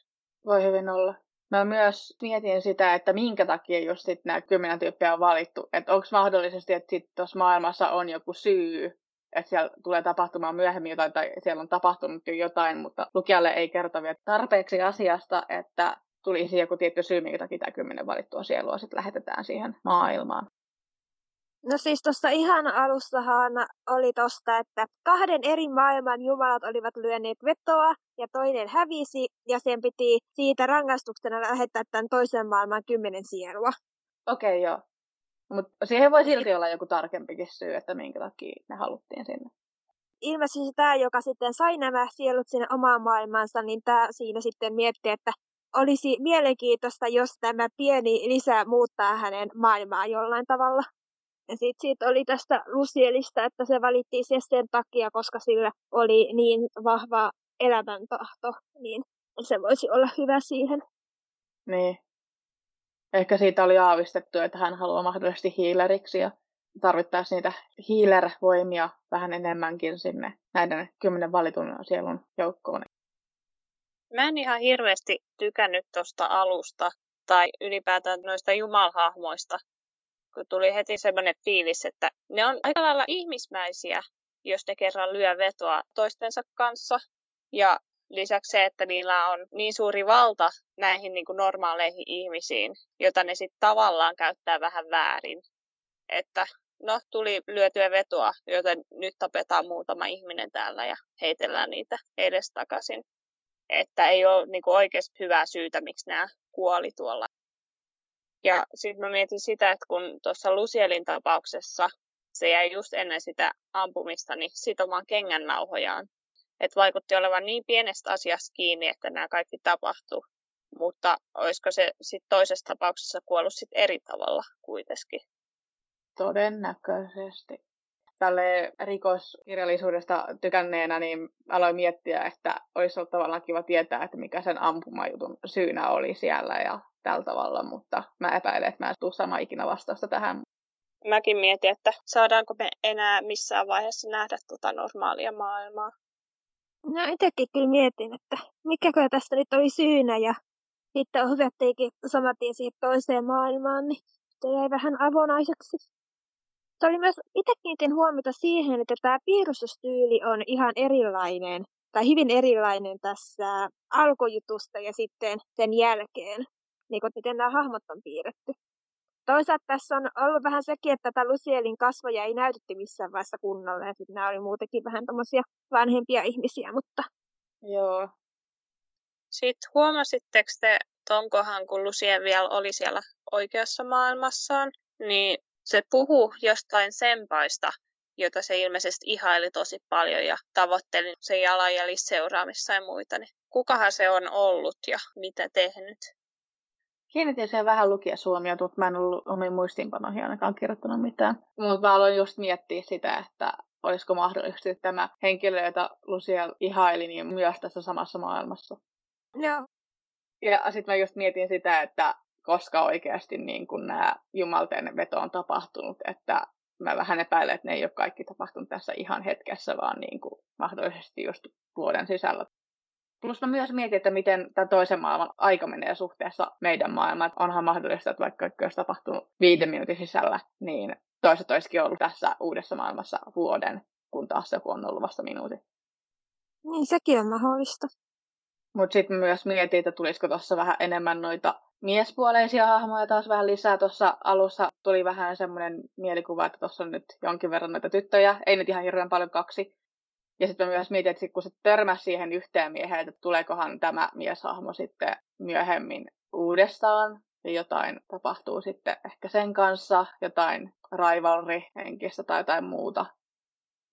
Voi 0.46 0.62
hyvin 0.62 0.88
olla. 0.88 1.14
Mä 1.50 1.64
myös 1.64 2.16
mietin 2.22 2.62
sitä, 2.62 2.94
että 2.94 3.12
minkä 3.12 3.46
takia 3.46 3.80
just 3.80 4.04
sit 4.04 4.24
nämä 4.24 4.40
kymmenen 4.40 4.78
tyyppiä 4.78 5.12
on 5.12 5.20
valittu. 5.20 5.68
Että 5.72 5.94
onko 5.94 6.06
mahdollisesti, 6.12 6.72
että 6.72 6.90
sitten 6.90 7.12
tuossa 7.16 7.38
maailmassa 7.38 7.90
on 7.90 8.08
joku 8.08 8.32
syy, 8.32 8.98
että 9.36 9.48
siellä 9.48 9.70
tulee 9.84 10.02
tapahtumaan 10.02 10.54
myöhemmin 10.54 10.90
jotain 10.90 11.12
tai 11.12 11.32
siellä 11.42 11.60
on 11.60 11.68
tapahtunut 11.68 12.26
jo 12.26 12.34
jotain, 12.34 12.78
mutta 12.78 13.06
lukijalle 13.14 13.50
ei 13.50 13.68
kerta 13.68 14.02
vielä 14.02 14.16
tarpeeksi 14.24 14.82
asiasta, 14.82 15.42
että 15.48 15.96
tulisi 16.24 16.58
joku 16.58 16.76
tietty 16.76 17.02
syy, 17.02 17.20
minkä 17.20 17.38
takia 17.38 17.58
tämä 17.58 17.72
kymmenen 17.72 18.06
valittua 18.06 18.42
sielua 18.42 18.78
sitten 18.78 18.96
lähetetään 18.96 19.44
siihen 19.44 19.76
maailmaan. 19.84 20.46
No 21.70 21.78
siis 21.78 22.02
tuossa 22.02 22.28
ihan 22.28 22.66
alussahan 22.66 23.52
oli 23.90 24.12
tosta, 24.12 24.58
että 24.58 24.86
kahden 25.04 25.40
eri 25.42 25.68
maailman 25.68 26.20
jumalat 26.22 26.64
olivat 26.64 26.96
lyöneet 26.96 27.38
vetoa 27.44 27.94
ja 28.18 28.26
toinen 28.32 28.68
hävisi 28.68 29.28
ja 29.48 29.58
sen 29.58 29.80
piti 29.80 30.18
siitä 30.32 30.66
rangaistuksena 30.66 31.40
lähettää 31.40 31.82
tämän 31.90 32.08
toisen 32.08 32.46
maailman 32.46 32.82
kymmenen 32.86 33.24
sielua. 33.24 33.70
Okei, 34.26 34.58
okay, 34.58 34.70
joo. 34.70 34.95
Mutta 35.48 35.86
siihen 35.86 36.10
voi 36.10 36.24
silti 36.24 36.54
olla 36.54 36.68
joku 36.68 36.86
tarkempikin 36.86 37.46
syy, 37.50 37.74
että 37.74 37.94
minkä 37.94 38.20
takia 38.20 38.64
ne 38.68 38.76
haluttiin 38.76 39.24
sinne. 39.24 39.50
Ilmeisesti 40.20 40.72
tämä, 40.76 40.94
joka 40.94 41.20
sitten 41.20 41.54
sai 41.54 41.76
nämä 41.76 42.06
sielut 42.10 42.48
sinne 42.48 42.66
omaan 42.72 43.02
maailmansa, 43.02 43.62
niin 43.62 43.80
tämä 43.84 44.08
siinä 44.10 44.40
sitten 44.40 44.74
mietti, 44.74 45.08
että 45.08 45.32
olisi 45.76 46.16
mielenkiintoista, 46.20 47.08
jos 47.08 47.30
tämä 47.40 47.68
pieni 47.76 48.28
lisä 48.28 48.64
muuttaa 48.64 49.16
hänen 49.16 49.48
maailmaa 49.54 50.06
jollain 50.06 50.46
tavalla. 50.46 50.82
Ja 51.48 51.56
sitten 51.56 51.80
siitä 51.80 52.08
oli 52.08 52.24
tästä 52.24 52.64
Lusielista, 52.66 53.44
että 53.44 53.64
se 53.64 53.80
valittiin 53.80 54.24
se 54.24 54.36
sen 54.48 54.66
takia, 54.70 55.10
koska 55.12 55.38
sillä 55.38 55.72
oli 55.92 56.32
niin 56.32 56.60
vahva 56.84 57.30
elämäntahto, 57.60 58.52
niin 58.80 59.02
se 59.40 59.62
voisi 59.62 59.90
olla 59.90 60.08
hyvä 60.18 60.40
siihen. 60.40 60.82
Niin. 61.66 61.98
Ehkä 63.16 63.38
siitä 63.38 63.64
oli 63.64 63.78
aavistettu, 63.78 64.38
että 64.38 64.58
hän 64.58 64.74
haluaa 64.74 65.02
mahdollisesti 65.02 65.54
hiileriksi 65.56 66.18
ja 66.18 66.30
tarvittaisiin 66.80 67.36
niitä 67.36 67.52
healer-voimia 67.88 68.88
vähän 69.10 69.32
enemmänkin 69.32 69.98
sinne 69.98 70.38
näiden 70.54 70.88
kymmenen 70.98 71.32
valitun 71.32 71.76
sielun 71.82 72.26
joukkoon. 72.38 72.82
Mä 74.14 74.28
en 74.28 74.38
ihan 74.38 74.60
hirveästi 74.60 75.24
tykännyt 75.38 75.86
tuosta 75.94 76.26
alusta 76.26 76.90
tai 77.26 77.50
ylipäätään 77.60 78.20
noista 78.22 78.52
jumalhahmoista, 78.52 79.58
kun 80.34 80.44
tuli 80.48 80.74
heti 80.74 80.98
semmoinen 80.98 81.34
fiilis, 81.44 81.84
että 81.84 82.10
ne 82.28 82.46
on 82.46 82.60
aika 82.62 82.82
lailla 82.82 83.04
ihmismäisiä, 83.08 84.00
jos 84.44 84.62
ne 84.68 84.76
kerran 84.76 85.12
lyö 85.12 85.36
vetoa 85.38 85.82
toistensa 85.94 86.42
kanssa. 86.54 86.98
Ja 87.52 87.80
lisäksi 88.08 88.50
se, 88.50 88.64
että 88.64 88.86
niillä 88.86 89.28
on 89.28 89.46
niin 89.54 89.74
suuri 89.74 90.06
valta 90.06 90.50
näihin 90.76 91.14
niin 91.14 91.24
kuin 91.24 91.36
normaaleihin 91.36 92.04
ihmisiin, 92.06 92.72
jota 93.00 93.24
ne 93.24 93.34
sitten 93.34 93.60
tavallaan 93.60 94.16
käyttää 94.16 94.60
vähän 94.60 94.90
väärin. 94.90 95.42
Että 96.08 96.46
no, 96.82 97.00
tuli 97.10 97.40
lyötyä 97.46 97.90
vetoa, 97.90 98.32
joten 98.46 98.84
nyt 98.90 99.14
tapetaan 99.18 99.66
muutama 99.66 100.06
ihminen 100.06 100.50
täällä 100.50 100.86
ja 100.86 100.96
heitellään 101.20 101.70
niitä 101.70 101.96
edestakaisin. 102.18 103.04
Että 103.68 104.08
ei 104.08 104.26
ole 104.26 104.46
niin 104.46 104.62
kuin 104.62 104.76
oikeasti 104.76 105.16
hyvää 105.20 105.46
syytä, 105.46 105.80
miksi 105.80 106.08
nämä 106.08 106.28
kuoli 106.52 106.90
tuolla. 106.96 107.26
Ja 108.44 108.66
sitten 108.74 109.00
mä 109.00 109.10
mietin 109.10 109.40
sitä, 109.40 109.70
että 109.70 109.86
kun 109.88 110.18
tuossa 110.22 110.54
Lusielin 110.54 111.04
tapauksessa 111.04 111.88
se 112.32 112.48
jäi 112.48 112.72
just 112.72 112.94
ennen 112.94 113.20
sitä 113.20 113.52
ampumista 113.72 114.36
niin 114.36 114.50
sitomaan 114.54 115.06
kengän 115.06 115.44
nauhojaan. 115.44 116.08
Että 116.60 116.80
vaikutti 116.80 117.16
olevan 117.16 117.46
niin 117.46 117.64
pienestä 117.66 118.12
asiasta 118.12 118.52
kiinni, 118.54 118.88
että 118.88 119.10
nämä 119.10 119.28
kaikki 119.28 119.58
tapahtuu. 119.62 120.24
Mutta 120.78 121.16
olisiko 121.34 121.70
se 121.70 121.92
sitten 122.02 122.28
toisessa 122.28 122.64
tapauksessa 122.64 123.18
kuollut 123.26 123.54
sit 123.54 123.68
eri 123.72 123.98
tavalla 123.98 124.42
kuitenkin? 124.62 125.20
Todennäköisesti. 126.18 127.66
Tälle 128.18 128.72
rikoskirjallisuudesta 128.80 130.26
tykänneenä, 130.40 130.98
niin 130.98 131.28
aloin 131.48 131.76
miettiä, 131.76 132.24
että 132.24 132.60
olisi 132.74 133.00
ollut 133.00 133.10
tavallaan 133.10 133.42
kiva 133.42 133.62
tietää, 133.62 134.04
että 134.04 134.16
mikä 134.16 134.42
sen 134.42 134.62
ampumajutun 134.62 135.38
syynä 135.46 135.88
oli 135.88 136.14
siellä 136.14 136.54
ja 136.54 136.80
tällä 137.02 137.24
tavalla, 137.24 137.62
mutta 137.62 138.02
mä 138.18 138.36
epäilen, 138.36 138.68
että 138.68 138.84
mä 138.84 138.88
en 138.88 138.94
tule 139.00 139.12
sama 139.12 139.38
ikinä 139.38 139.66
vastausta 139.66 140.08
tähän. 140.08 140.42
Mäkin 141.04 141.36
mietin, 141.36 141.70
että 141.70 141.92
saadaanko 142.04 142.54
me 142.58 142.68
enää 142.84 143.22
missään 143.22 143.66
vaiheessa 143.66 144.08
nähdä 144.08 144.36
tuota 144.48 144.72
normaalia 144.72 145.32
maailmaa. 145.32 145.90
No 146.94 147.02
itsekin 147.12 147.46
kyllä 147.52 147.68
mietin, 147.68 148.14
että 148.14 148.36
mikäkö 148.64 149.08
tästä 149.10 149.36
nyt 149.36 149.52
oli 149.52 149.70
syynä 149.70 150.16
ja 150.18 150.34
sitten 150.98 151.24
on 151.24 151.30
hyvätteikin 151.30 151.90
saman 152.06 152.34
siihen 152.52 152.72
toiseen 152.80 153.24
maailmaan, 153.24 153.88
niin 153.88 154.00
se 154.40 154.48
jäi 154.48 154.70
vähän 154.70 155.02
avonaiseksi. 155.02 155.76
Se 156.80 156.86
oli 156.86 156.98
myös, 156.98 157.20
itse 157.34 157.52
kiinnitin 157.62 157.94
huomiota 157.94 158.32
siihen, 158.32 158.80
että 158.80 158.94
tämä 159.02 159.18
piirustustyyli 159.24 160.20
on 160.24 160.42
ihan 160.46 160.72
erilainen, 160.76 161.64
tai 161.92 162.08
hyvin 162.08 162.30
erilainen 162.30 162.98
tässä 163.00 163.68
alkujutusta 163.90 164.78
ja 164.78 164.92
sitten 164.92 165.38
sen 165.56 165.74
jälkeen 165.74 166.44
niin 166.88 167.00
kuin, 167.00 167.10
miten 167.14 167.36
nämä 167.36 167.50
hahmot 167.50 167.82
on 167.88 168.00
piirretty. 168.04 168.52
Toisaalta 169.26 169.64
tässä 169.66 169.96
on 169.96 170.10
ollut 170.16 170.42
vähän 170.42 170.62
sekin, 170.62 170.92
että 170.92 171.12
tätä 171.12 171.28
Lucielin 171.28 171.76
kasvoja 171.76 172.24
ei 172.24 172.34
näytetty 172.34 172.74
missään 172.74 173.12
vaiheessa 173.12 173.38
kunnolla, 173.38 173.86
ja 173.86 173.94
sitten 173.98 174.14
nämä 174.14 174.28
oli 174.28 174.40
muutenkin 174.40 174.84
vähän 174.84 175.06
tämmöisiä 175.06 175.42
vanhempia 175.70 176.22
ihmisiä, 176.22 176.72
mutta... 176.72 177.02
Joo. 177.62 178.08
Sitten 179.30 179.70
huomasitteko 179.74 180.50
te 180.60 180.78
tonkohan, 181.08 181.66
kun 181.66 181.84
Lucien 181.84 182.22
vielä 182.22 182.48
oli 182.48 182.72
siellä 182.72 183.00
oikeassa 183.32 183.84
maailmassaan, 183.84 184.72
niin 184.98 185.38
se 185.64 185.82
puhuu 185.90 186.34
jostain 186.42 186.92
sempaista, 186.92 187.70
jota 188.16 188.42
se 188.42 188.58
ilmeisesti 188.58 189.06
ihaili 189.08 189.50
tosi 189.50 189.78
paljon 189.88 190.24
ja 190.24 190.36
tavoitteli 190.54 191.14
sen 191.20 191.40
jalanjäljissä 191.40 192.16
seuraamissa 192.16 192.74
ja 192.74 192.80
muita. 192.80 193.18
Niin 193.18 193.34
kukahan 193.50 193.92
se 193.92 194.10
on 194.10 194.30
ollut 194.30 194.78
ja 194.86 194.98
mitä 195.16 195.48
tehnyt? 195.52 195.98
Kiinnitin 197.12 197.48
sen 197.48 197.64
vähän 197.64 197.90
lukia 197.90 198.16
suomia, 198.16 198.56
mutta 198.60 198.74
mä 198.80 198.86
en 198.86 198.96
ollut 198.96 199.28
omiin 199.28 199.52
muistiinpanoihin 199.52 200.22
ainakaan 200.22 200.54
kirjoittanut 200.54 201.00
mitään. 201.00 201.38
Mutta 201.58 201.88
mä 201.88 201.94
aloin 201.94 202.16
just 202.16 202.38
miettiä 202.38 202.82
sitä, 202.82 203.16
että 203.16 203.52
olisiko 203.82 204.14
mahdollisesti 204.14 204.74
tämä 204.74 205.08
henkilö, 205.22 205.64
jota 205.64 205.90
Lucia 206.06 206.52
ihaili, 206.60 207.06
niin 207.06 207.26
myös 207.26 207.60
tässä 207.60 207.82
samassa 207.82 208.18
maailmassa. 208.18 208.76
Joo. 209.34 209.64
Ja 210.42 210.70
sitten 210.70 210.92
mä 210.92 210.96
just 210.96 211.16
mietin 211.16 211.48
sitä, 211.48 211.82
että 211.82 212.14
koska 212.42 212.84
oikeasti 212.84 213.38
niin 213.38 213.66
kun 213.66 213.86
nämä 213.86 214.16
jumalten 214.32 214.96
veto 214.96 215.20
on 215.20 215.30
tapahtunut, 215.30 215.96
että 216.04 216.46
mä 216.78 216.96
vähän 216.96 217.20
epäilen, 217.20 217.54
että 217.54 217.68
ne 217.68 217.74
ei 217.74 217.84
ole 217.84 217.90
kaikki 217.90 218.24
tapahtunut 218.24 218.68
tässä 218.68 218.92
ihan 218.96 219.22
hetkessä, 219.22 219.76
vaan 219.76 220.00
niin 220.00 220.20
kuin 220.20 220.40
mahdollisesti 220.58 221.22
just 221.22 221.46
vuoden 221.76 222.06
sisällä. 222.06 222.46
Plus 223.26 223.40
mä 223.40 223.46
myös 223.46 223.72
mietin, 223.72 223.96
että 223.96 224.10
miten 224.10 224.50
tämä 224.54 224.66
toisen 224.66 225.00
maailman 225.00 225.30
aika 225.38 225.66
menee 225.66 225.94
suhteessa 225.94 226.52
meidän 226.60 226.90
maailmaan. 226.90 227.32
Onhan 227.38 227.64
mahdollista, 227.64 228.10
että 228.10 228.22
vaikka 228.22 228.50
olisi 228.62 228.76
tapahtunut 228.76 229.28
viiden 229.40 229.68
minuutin 229.68 229.96
sisällä, 229.96 230.40
niin 230.60 230.96
toiset 231.20 231.50
olisikin 231.50 231.82
ollut 231.82 231.98
tässä 231.98 232.36
uudessa 232.40 232.76
maailmassa 232.76 233.18
vuoden, 233.36 233.82
kun 234.10 234.28
taas 234.28 234.52
joku 234.52 234.70
on 234.70 234.88
ollut 234.88 235.02
vasta 235.02 235.22
minuutin. 235.22 235.60
Niin, 236.64 236.86
sekin 236.86 237.18
on 237.18 237.26
mahdollista. 237.26 237.86
Mutta 238.74 238.92
sitten 238.92 239.16
myös 239.16 239.46
mietin, 239.46 239.78
että 239.78 239.92
tulisiko 239.92 240.28
tuossa 240.28 240.56
vähän 240.56 240.76
enemmän 240.80 241.20
noita 241.20 241.60
miespuoleisia 241.80 242.66
hahmoja 242.66 243.06
taas 243.06 243.28
vähän 243.28 243.46
lisää. 243.46 243.78
Tuossa 243.78 244.16
alussa 244.24 244.68
tuli 244.82 245.04
vähän 245.04 245.36
semmoinen 245.36 245.82
mielikuva, 245.96 246.46
että 246.46 246.58
tuossa 246.58 246.84
on 246.84 246.90
nyt 246.90 247.04
jonkin 247.22 247.50
verran 247.50 247.72
noita 247.72 247.90
tyttöjä. 247.90 248.40
Ei 248.46 248.56
nyt 248.56 248.68
ihan 248.68 248.82
hirveän 248.82 249.08
paljon 249.08 249.30
kaksi. 249.30 249.76
Ja 250.40 250.46
sitten 250.46 250.68
myös 250.68 250.90
mietin, 250.90 251.10
että 251.10 251.20
sit 251.20 251.32
kun 251.32 251.42
se 251.42 251.50
törmäsi 251.62 252.04
siihen 252.04 252.32
yhteen 252.32 252.72
mieheen, 252.72 253.08
että 253.08 253.20
tuleekohan 253.20 253.80
tämä 253.80 254.08
mieshahmo 254.14 254.72
sitten 254.72 255.16
myöhemmin 255.38 256.06
uudestaan. 256.32 257.20
Ja 257.44 257.52
jotain 257.52 258.00
tapahtuu 258.08 258.60
sitten 258.60 258.96
ehkä 259.04 259.28
sen 259.28 259.52
kanssa, 259.52 260.06
jotain 260.20 260.74
rivalry-henkistä 260.92 262.22
tai 262.22 262.40
jotain 262.40 262.64
muuta. 262.64 263.06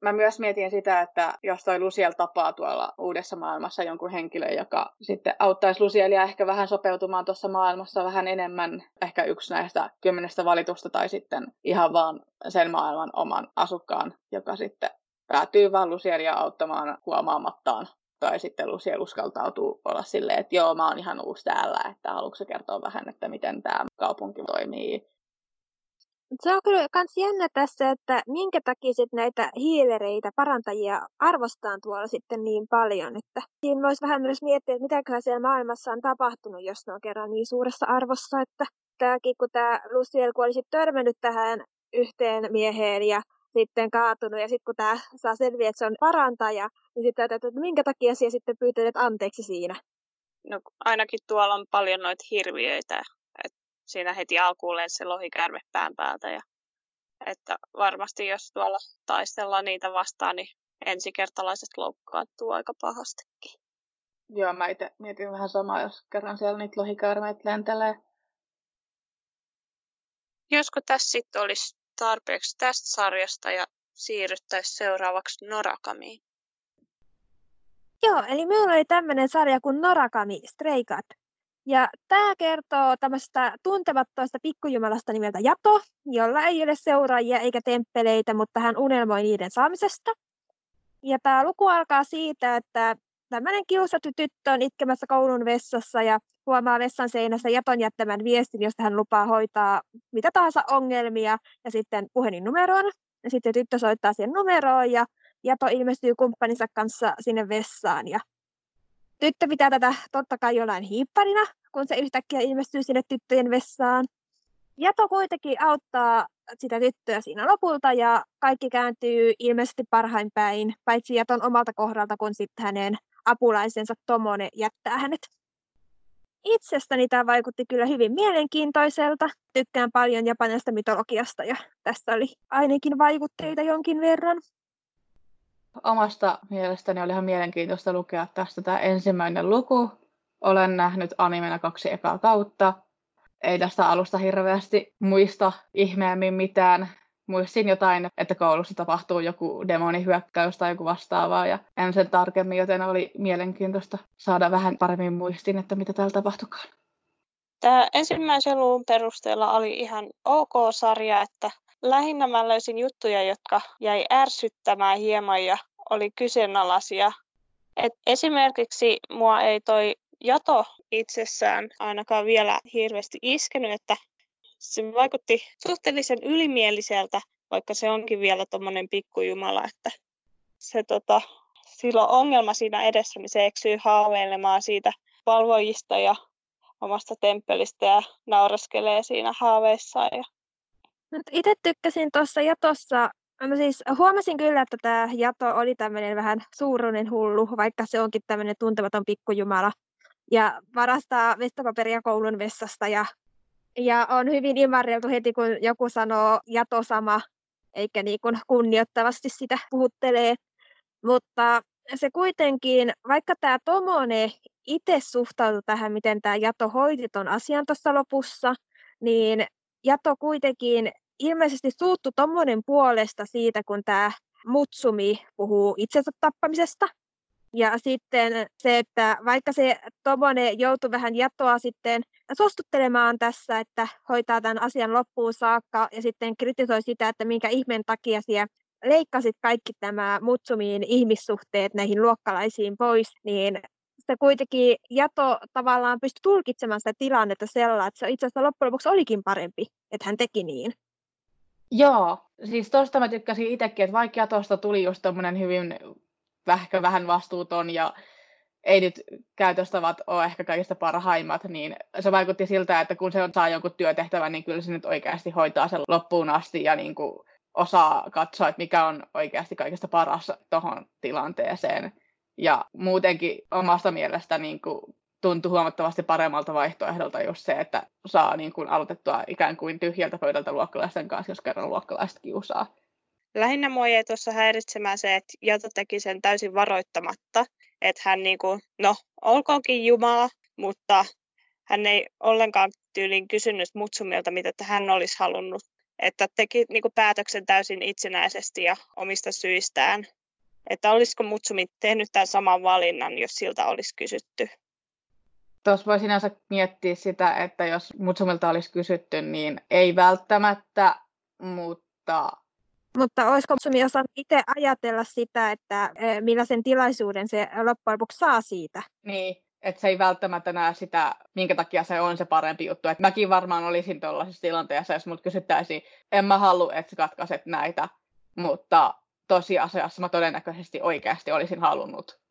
Mä 0.02 0.12
myös 0.14 0.40
mietin 0.40 0.72
sitä, 0.72 1.02
että 1.02 1.34
jos 1.44 1.64
toi 1.64 1.80
Luciel 1.80 2.12
tapaa 2.12 2.54
tuolla 2.54 2.94
uudessa 2.98 3.36
maailmassa 3.36 3.84
jonkun 3.84 4.10
henkilön, 4.10 4.56
joka 4.56 4.96
sitten 5.02 5.36
auttaisi 5.40 5.82
Lucielia 5.82 6.24
ehkä 6.24 6.48
vähän 6.48 6.68
sopeutumaan 6.68 7.26
tuossa 7.26 7.48
maailmassa 7.48 8.04
vähän 8.04 8.28
enemmän, 8.28 8.84
ehkä 9.02 9.24
yksi 9.24 9.54
näistä 9.54 9.90
kymmenestä 10.02 10.46
valitusta 10.46 10.90
tai 10.90 11.10
sitten 11.10 11.48
ihan 11.64 11.94
vaan 11.94 12.20
sen 12.50 12.72
maailman 12.72 13.10
oman 13.14 13.48
asukkaan, 13.56 14.14
joka 14.32 14.56
sitten 14.56 14.90
päätyy 15.34 15.72
vaan 15.72 15.90
Lucielia 15.90 16.34
auttamaan 16.34 16.98
huomaamattaan. 17.06 17.88
Tai 18.20 18.40
sitten 18.40 18.72
Luciel 18.72 19.02
uskaltautuu 19.02 19.82
olla 19.86 20.04
silleen, 20.04 20.40
että 20.40 20.56
joo, 20.56 20.76
mä 20.76 20.88
oon 20.88 21.00
ihan 21.00 21.26
uusi 21.26 21.44
täällä, 21.44 21.90
että 21.92 22.14
haluatko 22.14 22.46
kertoa 22.46 22.82
vähän, 22.82 23.10
että 23.10 23.28
miten 23.28 23.64
tämä 23.64 23.86
kaupunki 23.96 24.42
toimii 24.44 25.14
se 26.42 26.54
on 26.54 26.60
kyllä 26.64 26.88
kans 26.92 27.18
jännä 27.18 27.48
tässä, 27.54 27.92
että 27.92 28.22
minkä 28.28 28.60
takia 28.64 28.94
sit 28.94 29.14
näitä 29.14 29.50
hiilereitä, 29.56 30.30
parantajia 30.36 31.02
arvostaan 31.20 31.80
tuolla 31.84 32.08
sitten 32.08 32.44
niin 32.44 32.68
paljon. 32.70 33.14
Että 33.18 33.42
siinä 33.60 33.82
voisi 33.82 34.02
vähän 34.02 34.22
myös 34.22 34.42
miettiä, 34.42 34.76
että 34.76 34.84
mitäköhän 34.84 35.22
siellä 35.22 35.40
maailmassa 35.40 35.92
on 35.92 36.02
tapahtunut, 36.02 36.64
jos 36.64 36.78
ne 36.88 36.94
on 36.94 37.00
kerran 37.04 37.32
niin 37.32 37.46
suuressa 37.46 37.86
arvossa. 37.86 38.42
Että 38.42 38.66
tämäkin, 38.98 39.36
kun 39.40 39.50
tämä 39.52 39.80
Luciel, 39.92 40.32
kun 40.36 40.46
olisi 40.46 40.62
törmännyt 40.72 41.18
tähän 41.22 41.64
yhteen 41.94 42.52
mieheen 42.52 43.04
ja 43.04 43.22
sitten 43.54 43.92
kaatunut. 43.92 44.40
Ja 44.40 44.48
sitten 44.48 44.66
kun 44.66 44.76
tämä 44.76 45.00
saa 45.16 45.36
selviä, 45.36 45.70
että 45.70 45.80
se 45.80 45.86
on 45.86 45.96
parantaja, 46.00 46.70
niin 46.96 47.04
sitten 47.04 47.32
että 47.32 47.52
minkä 47.52 47.84
takia 47.84 48.16
siellä 48.16 48.32
sitten 48.32 48.58
pyytänyt 48.58 48.98
anteeksi 48.98 49.44
siinä? 49.44 49.76
No 50.50 50.60
ainakin 50.86 51.20
tuolla 51.28 51.54
on 51.56 51.66
paljon 51.72 52.00
noita 52.00 52.26
hirviöitä 52.32 53.02
siinä 53.86 54.14
heti 54.14 54.40
alkuun 54.40 54.78
se 54.88 55.06
lohikärme 55.06 55.60
pään 55.72 55.96
päältä. 55.96 56.30
Ja, 56.30 56.40
että 57.26 57.56
varmasti 57.78 58.28
jos 58.28 58.52
tuolla 58.54 58.78
taistellaan 59.06 59.66
niitä 59.66 59.94
vastaan, 59.94 60.36
niin 60.36 60.48
ensikertalaiset 60.86 61.70
loukkaantuu 61.78 62.52
aika 62.52 62.74
pahastikin. 62.82 63.62
Joo, 64.30 64.54
mä 64.54 64.68
itse 64.68 64.92
mietin 65.00 65.32
vähän 65.32 65.50
samaa, 65.50 65.82
jos 65.82 66.06
kerran 66.12 66.38
siellä 66.38 66.58
niitä 66.58 66.82
lohikäärmeitä 66.82 67.42
lentelee. 67.44 67.96
Josko 70.52 70.80
tässä 70.86 71.12
sitten 71.12 71.42
olisi 71.42 71.76
tarpeeksi 71.96 72.58
tästä 72.58 72.90
sarjasta 72.90 73.52
ja 73.52 73.66
siirryttäisiin 73.94 74.78
seuraavaksi 74.78 75.46
Norakamiin? 75.46 76.22
Joo, 78.04 78.24
eli 78.28 78.46
meillä 78.46 78.74
oli 78.74 78.86
tämmöinen 78.86 79.30
sarja 79.30 79.62
kuin 79.62 79.82
Norakami 79.82 80.42
Stray 80.46 80.84
Cat. 80.84 81.06
Ja 81.66 81.90
tämä 82.08 82.34
kertoo 82.38 82.98
tämmöistä 83.00 83.56
tuntemattomasta 83.64 84.38
pikkujumalasta 84.42 85.14
nimeltä 85.14 85.40
Jato, 85.42 85.82
jolla 86.06 86.42
ei 86.42 86.64
ole 86.64 86.76
seuraajia 86.76 87.40
eikä 87.40 87.60
temppeleitä, 87.66 88.34
mutta 88.34 88.60
hän 88.60 88.78
unelmoi 88.78 89.24
niiden 89.24 89.52
saamisesta. 89.52 90.12
Ja 91.04 91.18
tämä 91.24 91.44
luku 91.44 91.68
alkaa 91.68 92.04
siitä, 92.04 92.56
että 92.56 92.96
tämmöinen 93.34 93.64
kiusattu 93.68 94.10
tyttö 94.16 94.52
on 94.52 94.62
itkemässä 94.62 95.06
koulun 95.10 95.46
vessassa 95.46 96.02
ja 96.02 96.20
huomaa 96.46 96.80
vessan 96.80 97.10
seinässä 97.10 97.50
Jaton 97.50 97.80
jättämän 97.80 98.24
viestin, 98.24 98.62
josta 98.62 98.84
hän 98.84 98.96
lupaa 98.96 99.26
hoitaa 99.26 99.82
mitä 100.12 100.30
tahansa 100.34 100.64
ongelmia 100.72 101.38
ja 101.66 101.72
sitten 101.72 102.08
puhelinnumeroon. 102.14 102.86
Ja 103.24 103.30
sitten 103.30 103.54
tyttö 103.54 103.80
soittaa 103.80 104.14
siihen 104.14 104.32
numeroon 104.32 104.92
ja 104.92 105.06
Jato 105.44 105.66
ilmestyy 105.72 106.14
kumppaninsa 106.16 106.66
kanssa 106.74 107.14
sinne 107.20 107.50
vessaan 107.50 108.08
ja 108.08 108.20
Tyttö 109.20 109.48
pitää 109.50 109.70
tätä 109.70 109.94
totta 110.12 110.38
kai 110.38 110.56
jollain 110.56 110.84
hiipparina, 110.84 111.46
kun 111.72 111.88
se 111.88 111.96
yhtäkkiä 111.96 112.40
ilmestyy 112.40 112.84
sinne 112.84 113.02
tyttöjen 113.08 113.50
vessaan. 113.50 114.06
Jato 114.78 115.10
kuitenkin 115.10 115.62
auttaa 115.62 116.28
sitä 116.60 116.80
tyttöä 116.80 117.22
siinä 117.22 117.48
lopulta 117.48 117.94
ja 117.94 118.24
kaikki 118.40 118.70
kääntyy 118.70 119.34
ilmeisesti 119.40 119.84
parhain 119.90 120.32
päin, 120.34 120.74
paitsi 120.86 121.16
Jaton 121.16 121.46
omalta 121.46 121.74
kohdalta, 121.74 122.16
kun 122.18 122.34
sitten 122.34 122.66
hänen 122.66 122.98
apulaisensa 123.26 123.94
Tomone 124.06 124.50
jättää 124.56 124.98
hänet. 124.98 125.22
Itsestäni 126.46 127.08
tämä 127.08 127.26
vaikutti 127.26 127.66
kyllä 127.70 127.86
hyvin 127.86 128.12
mielenkiintoiselta. 128.12 129.30
Tykkään 129.54 129.92
paljon 129.92 130.26
japanista 130.26 130.72
mytologiasta 130.72 131.44
ja 131.44 131.56
tästä 131.84 132.12
oli 132.12 132.28
ainakin 132.50 132.98
vaikutteita 132.98 133.62
jonkin 133.62 134.02
verran 134.02 134.42
omasta 135.84 136.40
mielestäni 136.50 137.02
oli 137.02 137.12
ihan 137.12 137.24
mielenkiintoista 137.24 137.94
lukea 137.94 138.28
tästä 138.34 138.62
tämä 138.62 138.80
ensimmäinen 138.80 139.50
luku. 139.50 139.92
Olen 140.42 140.78
nähnyt 140.78 141.14
animena 141.18 141.60
kaksi 141.60 141.92
ekaa 141.92 142.18
kautta. 142.18 142.74
Ei 143.42 143.60
tästä 143.60 143.90
alusta 143.90 144.18
hirveästi 144.18 144.96
muista 145.00 145.52
ihmeemmin 145.74 146.34
mitään. 146.34 146.90
Muistin 147.28 147.70
jotain, 147.70 148.10
että 148.18 148.36
koulussa 148.36 148.74
tapahtuu 148.74 149.20
joku 149.20 149.68
demonihyökkäys 149.68 150.58
tai 150.58 150.72
joku 150.72 150.86
vastaavaa 150.86 151.48
ja 151.48 151.60
en 151.78 151.94
sen 151.94 152.10
tarkemmin, 152.10 152.58
joten 152.58 152.82
oli 152.82 153.12
mielenkiintoista 153.18 153.98
saada 154.18 154.52
vähän 154.52 154.78
paremmin 154.78 155.14
muistin, 155.14 155.58
että 155.58 155.76
mitä 155.76 155.94
täällä 155.94 156.12
tapahtukaan. 156.12 156.68
Tämä 157.60 157.88
ensimmäisen 157.94 158.60
luvun 158.60 158.84
perusteella 158.88 159.52
oli 159.52 159.80
ihan 159.80 160.10
ok 160.26 160.54
sarja, 160.72 161.22
että 161.22 161.52
lähinnä 161.82 162.28
mä 162.28 162.48
löysin 162.48 162.80
juttuja, 162.80 163.24
jotka 163.24 163.62
jäi 163.80 164.06
ärsyttämään 164.14 164.98
hieman 164.98 165.46
ja 165.46 165.58
oli 165.90 166.12
kyseenalaisia. 166.12 167.12
Et 167.78 167.94
esimerkiksi 168.08 169.00
mua 169.10 169.42
ei 169.42 169.62
toi 169.62 169.96
jato 170.24 170.66
itsessään 170.92 171.70
ainakaan 171.80 172.26
vielä 172.26 172.60
hirveästi 172.74 173.18
iskenyt, 173.22 173.72
että 173.72 173.96
se 174.64 174.94
vaikutti 174.94 175.44
suhteellisen 175.68 176.24
ylimieliseltä, 176.24 177.22
vaikka 177.52 177.74
se 177.74 177.90
onkin 177.90 178.20
vielä 178.20 178.46
tuommoinen 178.50 178.90
pikkujumala, 178.90 179.64
että 179.64 179.90
se 180.58 180.84
tota, 180.84 181.22
silloin 181.68 182.10
ongelma 182.10 182.54
siinä 182.54 182.84
edessä, 182.84 183.20
niin 183.20 183.30
se 183.30 183.46
eksyy 183.46 183.78
haaveilemaan 183.80 184.62
siitä 184.62 184.92
valvojista 185.26 185.98
ja 185.98 186.16
omasta 186.82 187.16
temppelistä 187.22 187.86
ja 187.86 188.02
nauraskelee 188.26 189.04
siinä 189.04 189.34
haaveissaan. 189.40 190.10
Ja 190.12 190.24
itse 191.32 191.54
tykkäsin 191.64 192.10
tuossa 192.14 192.42
Jatossa, 192.42 193.10
mä 193.48 193.56
siis 193.56 193.84
huomasin 193.98 194.38
kyllä, 194.38 194.62
että 194.62 194.78
tämä 194.82 195.10
Jato 195.14 195.56
oli 195.56 195.76
tämmöinen 195.76 196.16
vähän 196.16 196.40
suuruinen 196.56 197.12
hullu, 197.12 197.48
vaikka 197.58 197.84
se 197.88 198.02
onkin 198.02 198.22
tämmöinen 198.28 198.56
tuntematon 198.60 199.04
pikkujumala. 199.06 199.72
Ja 200.32 200.62
varastaa 200.76 201.36
vessapaperia 201.40 202.02
koulun 202.02 202.40
vessasta 202.40 202.88
ja, 202.88 203.06
ja 203.78 204.08
on 204.10 204.32
hyvin 204.32 204.58
imarreltu 204.58 205.08
heti, 205.08 205.34
kun 205.34 205.58
joku 205.62 205.90
sanoo 205.90 206.40
Jato 206.48 206.84
sama, 206.84 207.22
eikä 207.74 208.04
niin 208.04 208.20
kuin 208.22 208.40
kunnioittavasti 208.48 209.30
sitä 209.30 209.58
puhuttelee. 209.70 210.36
Mutta 211.06 211.62
se 211.96 212.10
kuitenkin, 212.14 212.92
vaikka 213.08 213.34
tämä 213.42 213.58
Tomone 213.66 214.32
itse 214.68 215.00
suhtautui 215.00 215.62
tähän, 215.66 215.92
miten 215.92 216.22
tämä 216.22 216.36
Jato 216.36 216.70
hoiti 216.70 217.10
ton 217.12 217.28
asian 217.28 217.66
tuossa 217.66 217.94
lopussa, 217.94 218.54
niin 219.02 219.46
Jato 219.84 220.16
kuitenkin 220.20 220.92
ilmeisesti 221.20 221.70
suuttu 221.80 222.10
tommonen 222.16 222.62
puolesta 222.66 223.26
siitä, 223.26 223.62
kun 223.66 223.82
tämä 223.86 224.12
Mutsumi 224.48 225.26
puhuu 225.38 225.76
itsensä 225.78 226.12
tappamisesta. 226.20 226.88
Ja 227.54 227.78
sitten 227.78 228.34
se, 228.58 228.78
että 228.78 229.18
vaikka 229.26 229.54
se 229.54 229.80
Tomone 230.04 230.52
joutui 230.52 230.92
vähän 230.92 231.16
jatoa 231.16 231.60
sitten 231.60 232.02
suostuttelemaan 232.38 233.20
tässä, 233.20 233.60
että 233.60 233.88
hoitaa 234.10 234.42
tämän 234.42 234.62
asian 234.62 234.94
loppuun 234.94 235.34
saakka 235.34 235.88
ja 235.92 236.02
sitten 236.02 236.38
kritisoi 236.38 236.82
sitä, 236.82 237.10
että 237.10 237.26
minkä 237.26 237.50
ihmeen 237.50 237.82
takia 237.86 238.22
siellä 238.22 238.48
leikkasit 238.86 239.36
kaikki 239.42 239.74
tämä 239.80 240.20
Mutsumiin 240.22 240.84
ihmissuhteet 240.84 241.74
näihin 241.74 242.02
luokkalaisiin 242.02 242.78
pois, 242.78 243.08
niin 243.24 243.60
se 244.06 244.16
kuitenkin 244.20 244.76
Jato 244.90 245.38
tavallaan 245.54 246.00
pystyi 246.02 246.20
tulkitsemaan 246.24 246.80
sitä 246.80 246.94
tilannetta 246.98 247.46
sellainen, 247.50 247.88
että 247.88 248.00
se 248.00 248.10
itse 248.10 248.26
asiassa 248.26 248.44
loppujen 248.44 248.68
lopuksi 248.68 248.90
olikin 248.90 249.24
parempi, 249.24 249.66
että 249.92 250.06
hän 250.06 250.18
teki 250.18 250.44
niin. 250.44 250.74
Joo, 251.72 252.18
siis 252.44 252.70
tosta 252.70 253.00
mä 253.00 253.10
tykkäsin 253.10 253.48
itsekin, 253.48 253.84
että 253.84 253.94
vaikka 253.94 254.28
tuosta 254.28 254.58
tuli 254.58 254.84
just 254.84 255.02
tommonen 255.02 255.40
hyvin 255.40 255.76
vähkä 256.48 256.82
vähän 256.82 257.08
vastuuton 257.08 257.70
ja 257.70 257.94
ei 258.64 258.82
nyt 258.82 259.02
käytöstavat 259.36 260.02
ole 260.08 260.26
ehkä 260.26 260.44
kaikista 260.44 260.76
parhaimmat, 260.76 261.44
niin 261.44 261.76
se 262.00 262.12
vaikutti 262.12 262.46
siltä, 262.46 262.82
että 262.82 262.96
kun 262.96 263.12
se 263.12 263.20
saa 263.34 263.50
jonkun 263.50 263.74
työtehtävän, 263.78 264.32
niin 264.32 264.44
kyllä 264.44 264.62
se 264.62 264.72
nyt 264.72 264.86
oikeasti 264.86 265.30
hoitaa 265.30 265.68
sen 265.68 265.82
loppuun 265.88 266.30
asti 266.30 266.64
ja 266.64 266.76
niin 266.76 266.96
kuin 266.96 267.20
osaa 267.54 268.10
katsoa, 268.12 268.48
että 268.50 268.62
mikä 268.62 268.86
on 268.86 269.04
oikeasti 269.14 269.56
kaikista 269.56 269.88
paras 269.88 270.32
tuohon 270.50 270.86
tilanteeseen. 271.02 271.94
Ja 272.38 272.66
muutenkin 272.78 273.40
omasta 273.52 273.92
mielestä 273.92 274.38
niin 274.38 274.62
kuin, 274.62 274.96
tuntui 275.22 275.50
huomattavasti 275.50 276.04
paremmalta 276.04 276.54
vaihtoehdolta 276.54 277.22
just 277.22 277.46
se, 277.46 277.52
että 277.52 277.84
saa 278.06 278.38
niin 278.38 278.54
kuin, 278.54 278.70
aloitettua 278.70 279.24
ikään 279.28 279.58
kuin 279.58 279.80
tyhjältä 279.80 280.18
pöydältä 280.18 280.52
luokkalaisten 280.52 281.08
kanssa, 281.08 281.32
jos 281.32 281.42
kerran 281.42 281.70
luokkalaiset 281.70 282.20
kiusaa. 282.22 282.66
Lähinnä 283.36 283.70
mua 283.70 283.88
jäi 283.88 284.04
tuossa 284.04 284.32
häiritsemään 284.32 284.98
se, 284.98 285.16
että 285.16 285.34
Jato 285.42 285.68
teki 285.74 286.00
sen 286.00 286.22
täysin 286.22 286.54
varoittamatta. 286.54 287.46
Että 287.82 288.02
hän 288.06 288.24
niin 288.24 288.38
kuin, 288.38 288.60
no 288.80 288.96
olkoonkin 289.22 289.86
Jumala, 289.86 290.30
mutta 290.58 291.06
hän 291.64 291.86
ei 291.86 292.06
ollenkaan 292.20 292.72
tyyliin 292.94 293.28
kysynyt 293.28 293.70
Mutsumilta, 293.76 294.32
mitä 294.32 294.52
hän 294.64 294.90
olisi 294.90 295.16
halunnut. 295.20 295.62
Että 296.00 296.28
teki 296.36 296.66
niin 296.70 296.82
kuin 296.82 296.92
päätöksen 296.96 297.46
täysin 297.46 297.82
itsenäisesti 297.82 298.64
ja 298.64 298.76
omista 298.96 299.32
syistään. 299.32 300.06
Että 300.70 300.92
olisiko 300.92 301.24
Mutsumi 301.24 301.66
tehnyt 301.80 302.10
tämän 302.12 302.28
saman 302.28 302.64
valinnan, 302.64 303.18
jos 303.18 303.32
siltä 303.32 303.66
olisi 303.66 303.96
kysytty. 303.96 304.50
Tuossa 305.64 305.86
voi 305.86 306.00
sinänsä 306.00 306.32
miettiä 306.50 306.96
sitä, 306.96 307.44
että 307.44 307.66
jos 307.66 307.94
Mutsumilta 308.00 308.50
olisi 308.50 308.72
kysytty, 308.72 309.22
niin 309.22 309.62
ei 309.72 309.96
välttämättä, 309.96 310.96
mutta 311.42 312.32
mutta 312.98 313.32
olisiko 313.32 313.56
Sumi 313.64 313.84
osannut 313.84 314.12
itse 314.16 314.42
ajatella 314.56 315.04
sitä, 315.04 315.52
että 315.52 315.92
e, 315.96 316.22
millaisen 316.22 316.64
tilaisuuden 316.64 317.28
se 317.28 317.48
loppujen 317.64 317.94
lopuksi 317.94 318.18
saa 318.18 318.42
siitä? 318.42 318.84
Niin, 319.06 319.36
että 319.62 319.82
se 319.82 319.88
ei 319.88 319.98
välttämättä 319.98 320.54
näe 320.54 320.74
sitä, 320.74 321.16
minkä 321.36 321.56
takia 321.56 321.84
se 321.84 322.02
on 322.02 322.18
se 322.18 322.26
parempi 322.26 322.66
juttu. 322.66 322.88
Et 322.88 323.00
mäkin 323.00 323.30
varmaan 323.30 323.64
olisin 323.64 324.00
tuollaisessa 324.00 324.42
tilanteessa, 324.42 324.94
jos 324.94 325.08
mut 325.08 325.22
kysyttäisiin, 325.22 325.82
en 326.12 326.26
mä 326.26 326.38
halua, 326.38 326.74
että 326.74 326.90
sä 326.90 326.96
katkaiset 326.96 327.46
näitä, 327.46 327.90
mutta 328.36 328.94
tosiasiassa 329.28 330.02
mä 330.02 330.10
todennäköisesti 330.10 330.82
oikeasti 330.82 331.32
olisin 331.32 331.60
halunnut. 331.60 332.23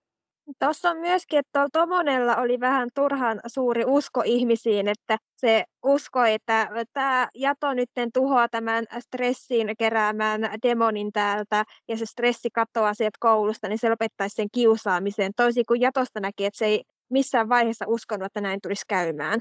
Tuossa 0.59 0.91
on 0.91 0.97
myöskin, 0.97 1.39
että 1.39 1.67
Tomonella 1.73 2.37
oli 2.37 2.61
vähän 2.61 2.89
turhan 2.95 3.41
suuri 3.47 3.85
usko 3.87 4.23
ihmisiin, 4.25 4.89
että 4.89 5.19
se 5.37 5.65
uskoi, 5.85 6.33
että 6.33 6.69
tämä 6.93 7.29
jato 7.35 7.75
nyt 7.75 7.91
tuhoaa 8.15 8.49
tämän 8.49 8.85
stressin 9.01 9.75
keräämään 9.79 10.41
demonin 10.63 11.13
täältä 11.13 11.65
ja 11.89 11.97
se 11.97 12.07
stressi 12.07 12.49
katoaa 12.51 12.95
sieltä 12.95 13.17
koulusta, 13.21 13.69
niin 13.69 13.79
se 13.79 13.91
lopettaisi 13.91 14.35
sen 14.35 14.49
kiusaamisen. 14.53 15.33
Toisin 15.37 15.65
kuin 15.69 15.81
jatosta 15.81 16.21
näki, 16.21 16.45
että 16.45 16.59
se 16.59 16.67
ei 16.67 16.83
missään 17.11 17.49
vaiheessa 17.49 17.85
uskonut, 17.89 18.27
että 18.27 18.41
näin 18.41 18.61
tulisi 18.63 18.85
käymään. 18.89 19.41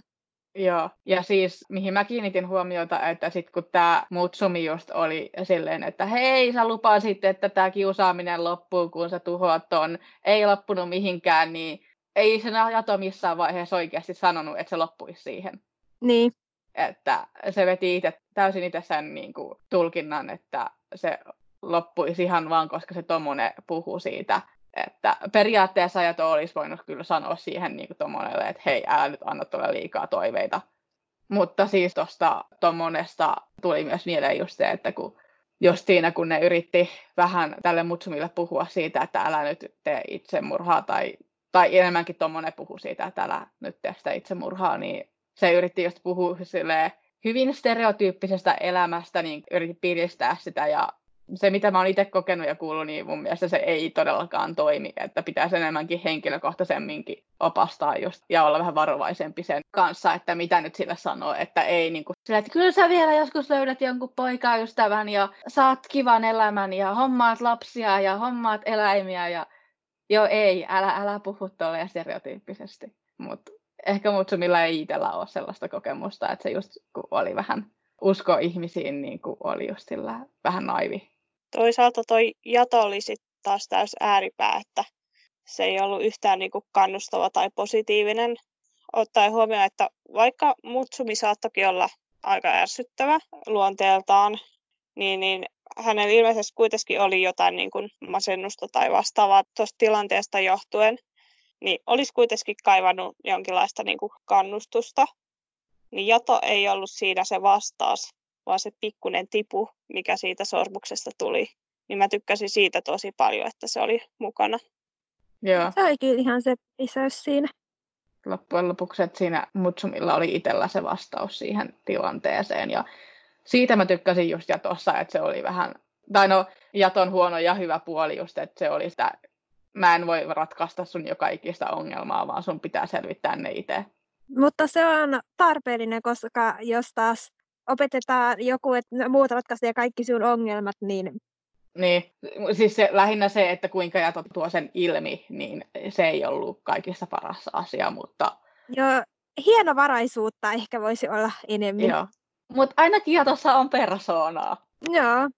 Joo, 0.56 0.90
ja 1.06 1.24
siis 1.24 1.66
mihin 1.70 1.94
mä 1.94 2.04
kiinnitin 2.04 2.48
huomiota, 2.48 3.10
että 3.10 3.30
sitten 3.30 3.54
kun 3.54 3.72
tämä 3.72 4.04
Mutsumi 4.10 4.66
just 4.66 4.90
oli 4.90 5.30
silleen, 5.44 5.84
että 5.84 6.06
hei, 6.06 6.54
sä 6.54 6.68
lupasit, 6.68 7.26
että 7.26 7.50
tämä 7.50 7.72
kiusaaminen 7.72 8.44
loppuu, 8.44 8.90
kun 8.90 9.10
sä 9.10 9.20
tuhoat 9.20 9.70
ton, 9.70 10.00
ei 10.26 10.46
loppunut 10.46 10.90
mihinkään, 10.90 11.54
niin 11.54 11.80
ei 12.16 12.40
se 12.40 12.50
Jato 12.72 12.98
missään 12.98 13.38
vaiheessa 13.38 13.76
oikeasti 13.76 14.14
sanonut, 14.14 14.60
että 14.60 14.70
se 14.70 14.78
loppuisi 14.78 15.24
siihen. 15.24 15.62
Niin. 16.02 16.32
Että 16.76 17.28
se 17.50 17.66
veti 17.66 17.96
itse, 17.96 18.14
täysin 18.34 18.64
itse 18.64 18.82
sen 18.82 19.14
niin 19.14 19.34
kuin, 19.34 19.56
tulkinnan, 19.70 20.30
että 20.30 20.70
se 20.96 21.20
loppuisi 21.62 22.24
ihan 22.24 22.50
vaan, 22.50 22.70
koska 22.70 22.94
se 22.94 23.04
Tomone 23.04 23.54
puhuu 23.68 24.00
siitä, 24.00 24.42
että 24.74 25.18
periaatteessa 25.32 26.00
ajato 26.00 26.32
olisi 26.32 26.56
voinut 26.56 26.80
kyllä 26.86 27.04
sanoa 27.04 27.36
siihen 27.36 27.78
niin 27.78 27.88
Tomonelle, 27.98 28.44
että 28.44 28.62
hei, 28.66 28.84
älä 28.88 29.10
nyt 29.10 29.20
anna 29.26 29.46
tuolle 29.46 29.74
liikaa 29.74 30.08
toiveita. 30.08 30.62
Mutta 31.28 31.68
siis 31.68 31.94
tuosta 31.94 32.46
Tomonesta 32.60 33.36
tuli 33.62 33.84
myös 33.84 34.06
mieleen 34.06 34.38
just 34.38 34.58
se, 34.58 34.72
että 34.72 34.92
kun 34.92 35.18
just 35.62 35.86
siinä, 35.86 36.12
kun 36.12 36.30
ne 36.30 36.40
yritti 36.40 36.90
vähän 37.18 37.56
tälle 37.64 37.84
Mutsumille 37.84 38.30
puhua 38.30 38.66
siitä, 38.70 39.02
että 39.02 39.22
älä 39.22 39.44
nyt 39.44 39.76
tee 39.84 40.02
itsemurhaa, 40.08 40.82
tai, 40.82 41.14
tai 41.52 41.78
enemmänkin 41.78 42.16
Tomone 42.16 42.52
puhuu 42.52 42.78
siitä, 42.78 43.06
että 43.06 43.24
älä 43.24 43.48
nyt 43.60 43.82
tee 43.82 43.94
sitä 43.98 44.12
itsemurhaa, 44.12 44.78
niin 44.78 45.10
se 45.34 45.54
yritti 45.54 45.84
just 45.84 46.00
puhua 46.04 46.38
hyvin 47.26 47.54
stereotyyppisestä 47.54 48.54
elämästä, 48.54 49.22
niin 49.22 49.44
yritti 49.52 49.78
piristää 49.82 50.38
sitä 50.40 50.68
ja 50.68 50.90
se, 51.36 51.50
mitä 51.50 51.72
mä 51.72 51.78
oon 51.78 51.88
itse 51.88 52.06
kokenut 52.06 52.48
ja 52.48 52.56
kuullut, 52.56 52.86
niin 52.86 53.06
mun 53.06 53.22
mielestä 53.22 53.48
se 53.48 53.58
ei 53.58 53.89
todellakaan 53.89 54.56
toimi, 54.56 54.94
että 54.98 55.24
pitäisi 55.24 55.56
enemmänkin 55.56 56.02
henkilökohtaisemminkin 56.04 57.24
opastaa 57.39 57.98
just, 57.98 58.24
ja 58.30 58.44
olla 58.44 58.60
vähän 58.60 58.76
varovaisempi 58.76 59.44
sen 59.44 59.62
kanssa, 59.72 60.13
että 60.13 60.36
mitä 60.36 60.62
nyt 60.62 60.76
sille 60.76 60.96
sanoo, 60.96 61.34
että 61.34 61.63
ei 61.63 61.89
niin 61.89 62.06
kuin, 62.06 62.13
sillä, 62.26 62.39
että 62.39 62.52
kyllä 62.52 62.72
sä 62.72 62.89
vielä 62.89 63.13
joskus 63.13 63.50
löydät 63.50 63.82
jonkun 63.82 64.13
poikaystävän 64.15 65.10
ja 65.10 65.30
saat 65.48 65.80
kivan 65.89 66.24
elämän 66.24 66.74
ja 66.74 66.94
hommaat 66.94 67.41
lapsia 67.41 68.00
ja 68.00 68.17
hommaat 68.17 68.62
eläimiä 68.65 69.30
ja 69.30 69.46
joo 70.10 70.26
ei, 70.26 70.65
älä, 70.70 70.96
älä 70.96 71.20
puhu 71.20 71.50
tolleen 71.58 71.89
stereotyyppisesti, 71.89 72.96
mutta 73.17 73.52
ehkä 73.86 74.12
Mutsumilla 74.12 74.63
ei 74.63 74.82
itsellä 74.82 75.12
ole 75.12 75.28
sellaista 75.28 75.70
kokemusta, 75.70 76.30
että 76.30 76.44
se 76.44 76.50
just 76.50 76.72
kun 76.94 77.08
oli 77.12 77.36
vähän 77.36 77.65
usko 78.02 78.38
ihmisiin, 78.38 79.02
niin 79.02 79.20
kuin 79.20 79.38
oli 79.44 79.67
just 79.67 79.89
sillä 79.89 80.20
vähän 80.44 80.65
naivi 80.65 81.12
toisaalta 81.52 82.02
toi 82.08 82.34
jato 82.46 82.82
oli 82.82 83.02
sitten 83.02 83.32
taas 83.44 83.68
täys 83.68 83.96
ääripää, 84.00 84.62
että 84.62 84.84
se 85.48 85.64
ei 85.64 85.80
ollut 85.80 86.04
yhtään 86.04 86.40
niin 86.40 86.52
kuin 86.52 86.64
kannustava 86.72 87.30
tai 87.30 87.50
positiivinen, 87.56 88.36
ottaen 88.94 89.32
huomioon, 89.32 89.66
että 89.66 89.90
vaikka 90.14 90.56
Mutsumi 90.64 91.16
saattokin 91.16 91.68
olla 91.68 91.90
aika 92.24 92.48
ärsyttävä 92.48 93.20
luonteeltaan, 93.48 94.40
niin, 94.96 95.20
niin 95.20 95.46
hänellä 95.78 96.12
ilmeisesti 96.12 96.54
kuitenkin 96.56 97.02
oli 97.02 97.22
jotain 97.22 97.56
niin 97.56 97.72
kuin 97.72 97.90
masennusta 98.10 98.68
tai 98.72 98.92
vastaavaa 98.92 99.44
tuosta 99.58 99.76
tilanteesta 99.78 100.40
johtuen, 100.40 100.98
niin 101.62 101.80
olisi 101.88 102.14
kuitenkin 102.14 102.56
kaivannut 102.64 103.16
jonkinlaista 103.24 103.84
niin 103.84 103.98
kuin 103.98 104.12
kannustusta. 104.26 105.06
Niin 105.92 106.08
Jato 106.08 106.40
ei 106.44 106.70
ollut 106.70 106.92
siinä 106.92 107.24
se 107.24 107.42
vastaus, 107.42 108.10
vaan 108.52 108.60
se 108.60 108.72
pikkunen 108.82 109.28
tipu, 109.28 109.70
mikä 109.94 110.18
siitä 110.18 110.46
sormuksesta 110.46 111.12
tuli. 111.18 111.48
Niin 111.88 111.98
mä 111.98 112.08
tykkäsin 112.08 112.50
siitä 112.50 112.82
tosi 112.82 113.12
paljon, 113.18 113.48
että 113.48 113.68
se 113.68 113.82
oli 113.82 114.02
mukana. 114.20 114.58
Joo. 115.42 115.72
Se 115.76 115.84
olikin 115.84 116.20
ihan 116.20 116.42
se 116.42 116.56
lisäys 116.80 117.24
siinä. 117.24 117.48
Loppujen 118.26 118.68
lopuksi, 118.68 119.04
että 119.04 119.18
siinä 119.18 119.48
Mutsumilla 119.54 120.16
oli 120.16 120.36
itsellä 120.36 120.68
se 120.68 120.84
vastaus 120.84 121.40
siihen 121.40 121.76
tilanteeseen. 121.86 122.72
Ja 122.72 122.86
siitä 123.46 123.76
mä 123.76 123.86
tykkäsin 123.86 124.30
just 124.30 124.50
Jatossa, 124.50 125.00
että 125.00 125.12
se 125.12 125.22
oli 125.22 125.44
vähän, 125.44 125.76
tai 126.14 126.28
no 126.28 126.46
Jaton 126.74 127.12
huono 127.12 127.40
ja 127.40 127.54
hyvä 127.54 127.80
puoli 127.80 128.18
just, 128.18 128.38
että 128.38 128.60
se 128.60 128.70
oli 128.70 128.90
sitä, 128.90 129.12
mä 129.74 129.96
en 129.96 130.08
voi 130.08 130.26
ratkaista 130.28 130.86
sun 130.86 131.08
joka 131.08 131.30
ikistä 131.30 131.70
ongelmaa, 131.70 132.28
vaan 132.28 132.44
sun 132.44 132.60
pitää 132.60 132.86
selvittää 132.86 133.36
ne 133.36 133.52
itse. 133.52 133.86
Mutta 134.38 134.68
se 134.68 134.86
on 134.86 135.20
tarpeellinen, 135.38 136.02
koska 136.02 136.58
jos 136.60 136.86
taas 136.96 137.32
opetetaan 137.69 138.36
joku, 138.39 138.74
että 138.74 139.10
muut 139.10 139.32
ratkaisee 139.32 139.74
kaikki 139.74 140.04
sun 140.04 140.24
ongelmat, 140.24 140.76
niin... 140.82 141.12
Niin, 141.78 142.04
siis 142.54 142.76
se, 142.76 142.89
lähinnä 142.91 143.30
se, 143.30 143.52
että 143.52 143.69
kuinka 143.69 144.00
Jato 144.00 144.24
tuo 144.34 144.50
sen 144.50 144.71
ilmi, 144.74 145.26
niin 145.30 145.65
se 145.89 146.08
ei 146.08 146.26
ollut 146.26 146.60
kaikista 146.63 147.08
paras 147.08 147.50
asia, 147.54 147.91
mutta... 147.91 148.38
Joo, 148.69 149.04
hienovaraisuutta 149.45 150.52
ehkä 150.52 150.82
voisi 150.82 151.10
olla 151.10 151.32
enemmän. 151.47 151.89
Joo, 151.89 152.08
mutta 152.56 152.74
ainakin 152.78 153.13
Jatossa 153.13 153.56
on 153.56 153.69
persoonaa. 153.69 154.67
Joo. 154.89 155.30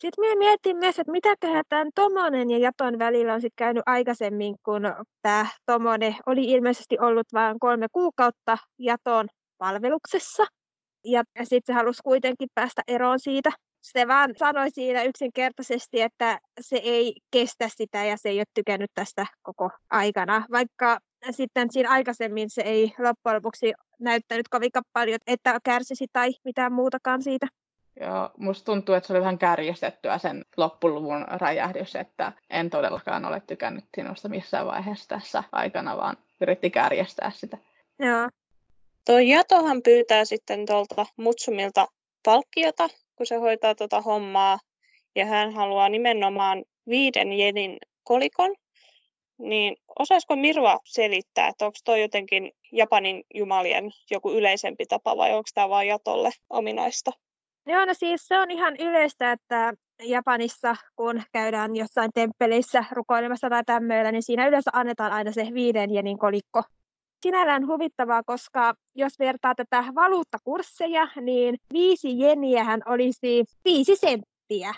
Sitten 0.00 0.22
minä 0.22 0.38
mietin 0.38 0.76
myös, 0.76 0.98
että 0.98 1.12
mitäköhän 1.12 1.64
tämän 1.68 1.88
Tomonen 1.94 2.50
ja 2.50 2.58
Jaton 2.58 2.98
välillä 2.98 3.34
on 3.34 3.40
sitten 3.40 3.56
käynyt 3.56 3.82
aikaisemmin, 3.86 4.56
kun 4.64 4.82
tämä 5.22 5.46
Tomone 5.66 6.16
oli 6.26 6.44
ilmeisesti 6.44 6.98
ollut 7.00 7.26
vain 7.32 7.60
kolme 7.60 7.86
kuukautta 7.92 8.58
Jaton 8.78 9.28
palveluksessa. 9.58 10.46
Ja 11.04 11.22
sitten 11.42 11.74
se 11.74 11.78
halusi 11.78 12.02
kuitenkin 12.02 12.48
päästä 12.54 12.82
eroon 12.88 13.20
siitä. 13.20 13.50
Se 13.80 14.08
vaan 14.08 14.30
sanoi 14.36 14.70
siinä 14.70 15.02
yksinkertaisesti, 15.02 16.00
että 16.02 16.40
se 16.60 16.76
ei 16.76 17.14
kestä 17.30 17.68
sitä 17.76 18.04
ja 18.04 18.16
se 18.16 18.28
ei 18.28 18.38
ole 18.38 18.44
tykännyt 18.54 18.90
tästä 18.94 19.26
koko 19.42 19.70
aikana. 19.90 20.46
Vaikka 20.50 20.98
sitten 21.30 21.72
siinä 21.72 21.90
aikaisemmin 21.90 22.50
se 22.50 22.62
ei 22.62 22.92
loppujen 22.98 23.36
lopuksi 23.36 23.72
näyttänyt 24.00 24.48
kovin 24.48 24.70
paljon, 24.92 25.18
että 25.26 25.60
kärsisi 25.64 26.06
tai 26.12 26.30
mitään 26.44 26.72
muutakaan 26.72 27.22
siitä. 27.22 27.46
Joo, 28.00 28.30
musta 28.36 28.64
tuntuu, 28.64 28.94
että 28.94 29.06
se 29.06 29.12
oli 29.12 29.20
vähän 29.20 29.38
kärjestettyä 29.38 30.18
sen 30.18 30.44
loppuluvun 30.56 31.26
räjähdys, 31.28 31.96
että 31.96 32.32
en 32.50 32.70
todellakaan 32.70 33.24
ole 33.24 33.42
tykännyt 33.46 33.84
sinusta 33.96 34.28
missään 34.28 34.66
vaiheessa 34.66 35.08
tässä 35.08 35.44
aikana, 35.52 35.96
vaan 35.96 36.16
yritti 36.40 36.70
kärjestää 36.70 37.30
sitä. 37.30 37.58
Joo. 37.98 38.28
Tuo 39.10 39.18
Jatohan 39.18 39.82
pyytää 39.82 40.24
sitten 40.24 40.66
tuolta 40.66 41.06
Mutsumilta 41.16 41.86
palkkiota, 42.24 42.88
kun 43.16 43.26
se 43.26 43.36
hoitaa 43.36 43.74
tuota 43.74 44.00
hommaa. 44.00 44.58
Ja 45.16 45.26
hän 45.26 45.54
haluaa 45.54 45.88
nimenomaan 45.88 46.64
viiden 46.88 47.32
jenin 47.32 47.78
kolikon. 48.02 48.54
Niin 49.38 49.76
osaisiko 49.98 50.36
Mirva 50.36 50.78
selittää, 50.84 51.48
että 51.48 51.64
onko 51.66 51.78
tuo 51.84 51.96
jotenkin 51.96 52.52
Japanin 52.72 53.22
jumalien 53.34 53.90
joku 54.10 54.32
yleisempi 54.32 54.86
tapa 54.86 55.16
vai 55.16 55.32
onko 55.32 55.48
tämä 55.54 55.68
vain 55.68 55.88
Jatolle 55.88 56.30
ominaista? 56.50 57.10
Joo, 57.66 57.84
no 57.84 57.94
siis 57.94 58.28
se 58.28 58.38
on 58.38 58.50
ihan 58.50 58.76
yleistä, 58.76 59.32
että 59.32 59.72
Japanissa, 60.02 60.76
kun 60.96 61.22
käydään 61.32 61.76
jossain 61.76 62.10
temppeleissä 62.14 62.84
rukoilemassa 62.90 63.50
tai 63.50 63.62
tämmöillä, 63.66 64.12
niin 64.12 64.22
siinä 64.22 64.48
yleensä 64.48 64.70
annetaan 64.74 65.12
aina 65.12 65.32
se 65.32 65.46
viiden 65.54 65.94
jenin 65.94 66.18
kolikko. 66.18 66.62
Sinällään 67.22 67.66
huvittavaa, 67.66 68.22
koska 68.22 68.74
jos 68.94 69.18
vertaa 69.18 69.54
tätä 69.54 69.84
valuuttakursseja, 69.94 71.08
niin 71.20 71.58
viisi 71.72 72.18
jeniähän 72.18 72.80
olisi 72.86 73.44
viisi 73.64 73.96
senttiä. 73.96 74.74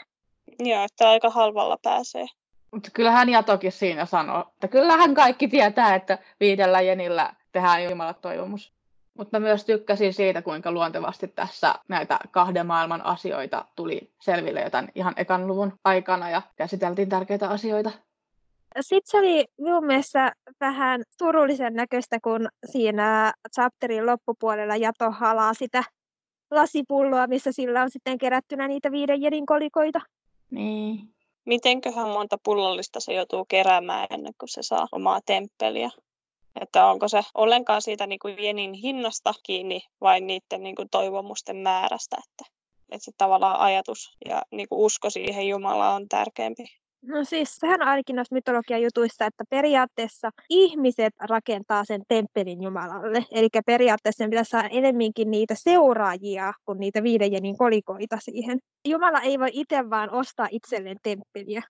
Joo, 0.58 0.84
että 0.84 1.10
aika 1.10 1.30
halvalla 1.30 1.78
pääsee. 1.82 2.26
Mutta 2.70 2.90
kyllähän 2.92 3.28
Jatokin 3.28 3.72
siinä 3.72 4.04
sanoo, 4.04 4.44
että 4.52 4.68
kyllähän 4.68 5.14
kaikki 5.14 5.48
tietää, 5.48 5.94
että 5.94 6.18
viidellä 6.40 6.80
jenillä 6.80 7.34
tehdään 7.52 7.84
Jumalat 7.84 8.20
toivomus. 8.20 8.72
Mutta 9.18 9.40
myös 9.40 9.64
tykkäsin 9.64 10.14
siitä, 10.14 10.42
kuinka 10.42 10.72
luontevasti 10.72 11.28
tässä 11.28 11.74
näitä 11.88 12.18
kahden 12.30 12.66
maailman 12.66 13.04
asioita 13.04 13.64
tuli 13.76 14.12
selville 14.20 14.60
jo 14.60 14.70
tämän 14.70 14.88
ihan 14.94 15.14
ekan 15.16 15.46
luvun 15.46 15.72
aikana 15.84 16.30
ja 16.30 16.42
käsiteltiin 16.56 17.08
tärkeitä 17.08 17.48
asioita. 17.48 17.90
Sitten 18.80 19.10
se 19.10 19.18
oli 19.18 19.44
minun 19.58 19.86
mielestä 19.86 20.32
vähän 20.60 21.02
surullisen 21.18 21.74
näköistä, 21.74 22.18
kun 22.24 22.48
siinä 22.70 23.32
chapterin 23.54 24.06
loppupuolella 24.06 24.76
Jato 24.76 25.10
halaa 25.10 25.54
sitä 25.54 25.84
lasipulloa, 26.50 27.26
missä 27.26 27.52
sillä 27.52 27.82
on 27.82 27.90
sitten 27.90 28.18
kerättynä 28.18 28.68
niitä 28.68 28.92
viiden 28.92 29.22
jedin 29.22 29.46
kolikoita. 29.46 30.00
Niin. 30.50 30.98
Mitenköhän 31.44 32.08
monta 32.08 32.36
pullollista 32.44 33.00
se 33.00 33.12
joutuu 33.14 33.44
keräämään 33.44 34.06
ennen 34.10 34.32
kuin 34.40 34.48
se 34.48 34.62
saa 34.62 34.86
omaa 34.92 35.20
temppeliä? 35.26 35.90
Että 36.60 36.86
onko 36.86 37.08
se 37.08 37.22
ollenkaan 37.34 37.82
siitä 37.82 38.06
niin 38.06 38.18
kuin 38.18 38.42
jenin 38.42 38.72
hinnasta 38.72 39.34
kiinni 39.42 39.80
vai 40.00 40.20
niiden 40.20 40.62
niin 40.62 40.76
kuin 40.76 40.88
toivomusten 40.90 41.56
määrästä, 41.56 42.16
että, 42.16 42.54
että 42.92 43.04
se 43.04 43.12
tavallaan 43.18 43.60
ajatus 43.60 44.16
ja 44.28 44.42
niin 44.50 44.68
kuin 44.68 44.78
usko 44.78 45.10
siihen 45.10 45.48
Jumalaan 45.48 45.94
on 45.94 46.08
tärkeämpi. 46.08 46.81
No 47.02 47.24
siis 47.24 47.56
sehän 47.56 47.82
on 47.82 47.88
ainakin 47.88 48.16
noissa 48.16 48.34
mytologian 48.34 48.82
jutuissa, 48.82 49.26
että 49.26 49.44
periaatteessa 49.50 50.30
ihmiset 50.50 51.14
rakentaa 51.20 51.84
sen 51.84 52.02
temppelin 52.08 52.62
Jumalalle. 52.62 53.26
Eli 53.30 53.48
periaatteessa 53.66 54.24
pitäisi 54.24 54.50
saada 54.50 54.68
enemminkin 54.68 55.30
niitä 55.30 55.54
seuraajia 55.56 56.52
kuin 56.64 56.80
niitä 56.80 57.02
viiden 57.02 57.32
jenin 57.32 57.58
kolikoita 57.58 58.16
siihen. 58.20 58.58
Jumala 58.88 59.20
ei 59.20 59.38
voi 59.38 59.50
itse 59.52 59.90
vaan 59.90 60.10
ostaa 60.10 60.48
itselleen 60.50 60.98
temppeliä 61.02 61.62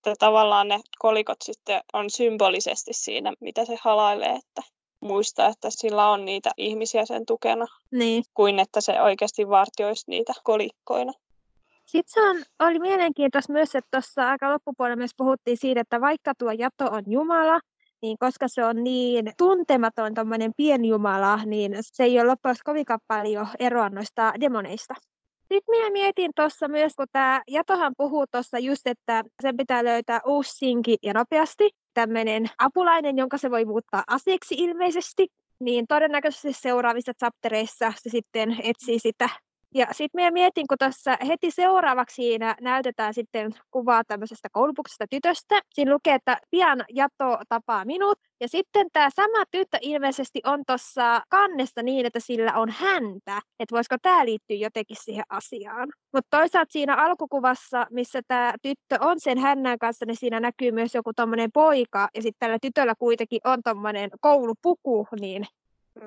että 0.00 0.14
tavallaan 0.18 0.68
ne 0.68 0.80
kolikot 0.98 1.38
sitten 1.42 1.80
on 1.92 2.10
symbolisesti 2.10 2.92
siinä, 2.92 3.32
mitä 3.40 3.64
se 3.64 3.76
halailee, 3.82 4.30
että 4.30 4.62
muistaa, 5.00 5.48
että 5.48 5.70
sillä 5.70 6.10
on 6.10 6.24
niitä 6.24 6.50
ihmisiä 6.56 7.06
sen 7.06 7.26
tukena, 7.26 7.66
niin. 7.90 8.24
kuin 8.34 8.58
että 8.58 8.80
se 8.80 9.02
oikeasti 9.02 9.48
vartioisi 9.48 10.04
niitä 10.06 10.32
kolikkoina. 10.44 11.12
Sitten 11.90 12.12
se 12.14 12.28
on, 12.30 12.36
oli 12.58 12.78
mielenkiintoista 12.78 13.52
myös, 13.52 13.74
että 13.74 13.88
tuossa 13.90 14.28
aika 14.28 14.52
loppupuolella 14.52 14.96
myös 14.96 15.10
puhuttiin 15.16 15.56
siitä, 15.56 15.80
että 15.80 16.00
vaikka 16.00 16.32
tuo 16.38 16.50
jato 16.50 16.84
on 16.84 17.02
Jumala, 17.06 17.60
niin 18.02 18.16
koska 18.18 18.48
se 18.48 18.64
on 18.64 18.84
niin 18.84 19.32
tuntematon 19.38 20.14
tuommoinen 20.14 20.52
pienjumala, 20.56 21.44
niin 21.44 21.76
se 21.80 22.04
ei 22.04 22.20
ole 22.20 22.28
loppujen 22.28 22.56
kovinkaan 22.64 23.00
paljon 23.06 23.46
eroa 23.58 23.88
noista 23.88 24.32
demoneista. 24.40 24.94
Sitten 25.40 25.62
minä 25.70 25.90
mietin 25.90 26.30
tuossa 26.36 26.68
myös, 26.68 26.92
kun 26.96 27.06
tämä 27.12 27.42
Jatohan 27.48 27.92
puhuu 27.96 28.24
tuossa 28.30 28.58
just, 28.58 28.86
että 28.86 29.24
sen 29.42 29.56
pitää 29.56 29.84
löytää 29.84 30.20
uusi 30.26 30.50
sinki 30.50 30.96
ja 31.02 31.12
nopeasti. 31.12 31.70
Tämmöinen 31.94 32.46
apulainen, 32.58 33.18
jonka 33.18 33.38
se 33.38 33.50
voi 33.50 33.64
muuttaa 33.64 34.04
aseeksi 34.06 34.54
ilmeisesti. 34.58 35.26
Niin 35.60 35.86
todennäköisesti 35.86 36.52
seuraavissa 36.52 37.12
chaptereissa 37.14 37.92
se 37.96 38.10
sitten 38.10 38.56
etsii 38.62 38.98
sitä 38.98 39.28
ja 39.74 39.86
sitten 39.92 40.18
minä 40.18 40.30
mietin, 40.30 40.66
kun 40.66 40.78
tuossa 40.78 41.16
heti 41.26 41.50
seuraavaksi 41.50 42.14
siinä 42.14 42.56
näytetään 42.60 43.14
sitten 43.14 43.54
kuvaa 43.70 44.04
tämmöisestä 44.04 44.48
koulupuksesta 44.52 45.06
tytöstä. 45.10 45.60
Siinä 45.74 45.92
lukee, 45.92 46.14
että 46.14 46.38
pian 46.50 46.84
Jato 46.88 47.38
tapaa 47.48 47.84
minut. 47.84 48.18
Ja 48.40 48.48
sitten 48.48 48.86
tämä 48.92 49.08
sama 49.16 49.44
tyttö 49.50 49.78
ilmeisesti 49.80 50.40
on 50.44 50.62
tuossa 50.66 51.22
kannessa 51.28 51.82
niin, 51.82 52.06
että 52.06 52.20
sillä 52.20 52.52
on 52.52 52.70
häntä. 52.70 53.40
Että 53.60 53.74
voisiko 53.74 53.96
tämä 54.02 54.24
liittyä 54.24 54.56
jotenkin 54.56 54.96
siihen 55.00 55.24
asiaan. 55.28 55.88
Mutta 56.12 56.38
toisaalta 56.38 56.72
siinä 56.72 56.96
alkukuvassa, 56.96 57.86
missä 57.90 58.20
tämä 58.28 58.54
tyttö 58.62 58.98
on 59.00 59.20
sen 59.20 59.38
hännän 59.38 59.78
kanssa, 59.78 60.06
niin 60.06 60.16
siinä 60.16 60.40
näkyy 60.40 60.72
myös 60.72 60.94
joku 60.94 61.12
tommonen 61.12 61.52
poika. 61.52 62.08
Ja 62.14 62.22
sitten 62.22 62.38
tällä 62.38 62.58
tytöllä 62.62 62.94
kuitenkin 62.98 63.40
on 63.44 63.62
tommonen 63.62 64.10
koulupuku, 64.20 65.06
niin 65.20 65.46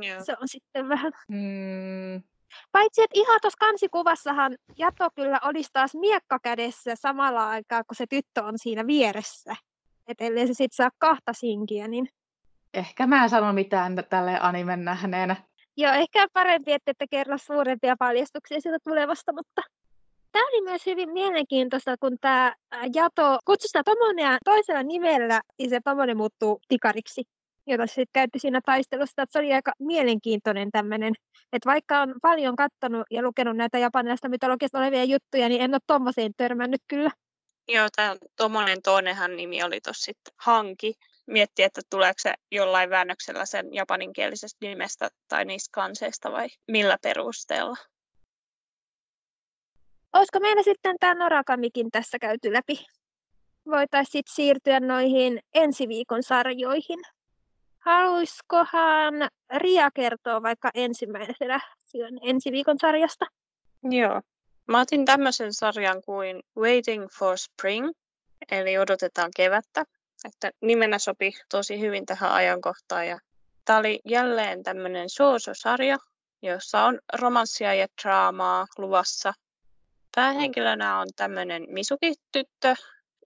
Joo. 0.02 0.24
se 0.24 0.36
on 0.42 0.48
sitten 0.48 0.90
vähän... 0.90 1.12
Mm, 1.28 2.24
Paitsi, 2.72 3.02
että 3.02 3.20
ihan 3.20 3.40
tuossa 3.42 3.58
kansikuvassahan 3.60 4.56
Jato 4.78 5.10
kyllä 5.16 5.40
olisi 5.44 5.70
taas 5.74 5.96
miekka 5.96 6.40
kädessä 6.44 6.96
samalla 6.96 7.50
aikaa, 7.50 7.84
kun 7.84 7.96
se 7.96 8.06
tyttö 8.10 8.44
on 8.44 8.54
siinä 8.58 8.88
vieressä. 8.88 9.56
Että 10.08 10.24
ellei 10.24 10.48
se 10.48 10.54
sitten 10.54 10.76
saa 10.76 10.90
kahta 10.98 11.34
sinkiä, 11.34 11.88
niin... 11.88 12.10
ehkä 12.74 13.08
mä 13.08 13.24
en 13.24 13.30
sano 13.30 13.54
mitään 13.54 14.04
tälle 14.10 14.40
animen 14.42 14.86
nähneenä. 14.86 15.36
Joo, 15.78 15.94
ehkä 15.94 16.28
parempi, 16.34 16.74
että 16.74 16.92
ette 16.92 17.06
kerro 17.08 17.38
suurempia 17.38 17.96
paljastuksia 18.00 18.62
siitä 18.62 18.78
tulevasta, 18.84 19.34
mutta... 19.34 19.62
Tämä 20.32 20.48
oli 20.48 20.62
myös 20.62 20.86
hyvin 20.86 21.10
mielenkiintoista, 21.10 21.96
kun 22.00 22.18
tämä 22.22 22.56
Jato 22.96 23.40
kutsui 23.46 23.68
sitä 23.68 23.84
Tomonea 23.84 24.38
toisella 24.46 24.84
nimellä, 24.84 25.42
niin 25.60 25.70
se 25.70 25.80
Tomone 25.84 26.14
muuttuu 26.14 26.60
tikariksi 26.68 27.24
jota 27.68 27.88
se 27.88 28.04
käytti 28.14 28.40
siinä 28.40 28.62
taistelussa. 28.66 29.22
Että 29.22 29.34
se 29.34 29.40
oli 29.40 29.54
aika 29.54 29.72
mielenkiintoinen 29.80 30.72
tämmöinen, 30.72 31.14
että 31.54 31.70
vaikka 31.70 32.02
on 32.02 32.16
paljon 32.22 32.56
katsonut 32.56 33.08
ja 33.12 33.22
lukenut 33.22 33.58
näitä 33.58 33.78
japanilaista 33.78 34.30
mytologiasta 34.30 34.80
olevia 34.80 35.04
juttuja, 35.04 35.50
niin 35.50 35.62
en 35.62 35.74
ole 35.74 35.80
tuommoiseen 35.88 36.32
törmännyt 36.38 36.82
kyllä. 36.88 37.12
Joo, 37.68 37.88
tämä 37.96 38.16
tuommoinen 38.38 38.82
toinenhan 38.82 39.36
nimi 39.36 39.64
oli 39.64 39.82
tuossa 39.82 40.06
sitten 40.06 40.34
Hanki. 40.38 40.94
Mietti, 41.28 41.64
että 41.64 41.82
tuleeko 41.90 42.16
se 42.18 42.34
jollain 42.52 42.90
väännöksellä 42.90 43.46
sen 43.46 43.74
japaninkielisestä 43.74 44.58
nimestä 44.62 45.10
tai 45.28 45.46
niistä 45.46 45.70
kanseista 45.72 46.32
vai 46.32 46.48
millä 46.68 46.98
perusteella. 47.02 47.78
Olisiko 50.14 50.40
meillä 50.40 50.64
sitten 50.64 50.96
tämä 51.00 51.14
Norakamikin 51.14 51.92
tässä 51.92 52.20
käyty 52.20 52.54
läpi? 52.54 52.86
Voitaisiin 53.66 54.12
sitten 54.12 54.36
siirtyä 54.36 54.80
noihin 54.80 55.40
ensi 55.54 55.88
viikon 55.88 56.24
sarjoihin. 56.24 57.00
Haluaisikohan 57.86 59.14
Ria 59.58 59.92
kertoa 59.92 60.44
vaikka 60.44 60.72
ensimmäisenä 60.74 61.60
ensi 62.22 62.52
viikon 62.52 62.78
sarjasta? 62.82 63.26
Joo. 63.84 64.22
Mä 64.68 64.80
otin 64.80 65.06
tämmöisen 65.06 65.54
sarjan 65.54 66.02
kuin 66.06 66.44
Waiting 66.58 67.08
for 67.20 67.38
Spring, 67.38 67.90
eli 68.52 68.78
odotetaan 68.78 69.32
kevättä. 69.36 69.84
Että 70.26 70.52
nimenä 70.62 71.00
sopi 71.00 71.32
tosi 71.50 71.80
hyvin 71.80 72.06
tähän 72.06 72.32
ajankohtaan. 72.32 73.08
Ja 73.08 73.20
tämä 73.66 73.80
oli 73.80 74.00
jälleen 74.06 74.64
tämmöinen 74.64 75.10
shoujo-sarja, 75.10 75.98
jossa 76.42 76.84
on 76.84 77.00
romanssia 77.14 77.74
ja 77.74 77.88
draamaa 78.04 78.66
luvassa. 78.78 79.34
Päähenkilönä 80.16 81.00
on 81.00 81.08
tämmöinen 81.16 81.66
Misuki-tyttö, 81.70 82.76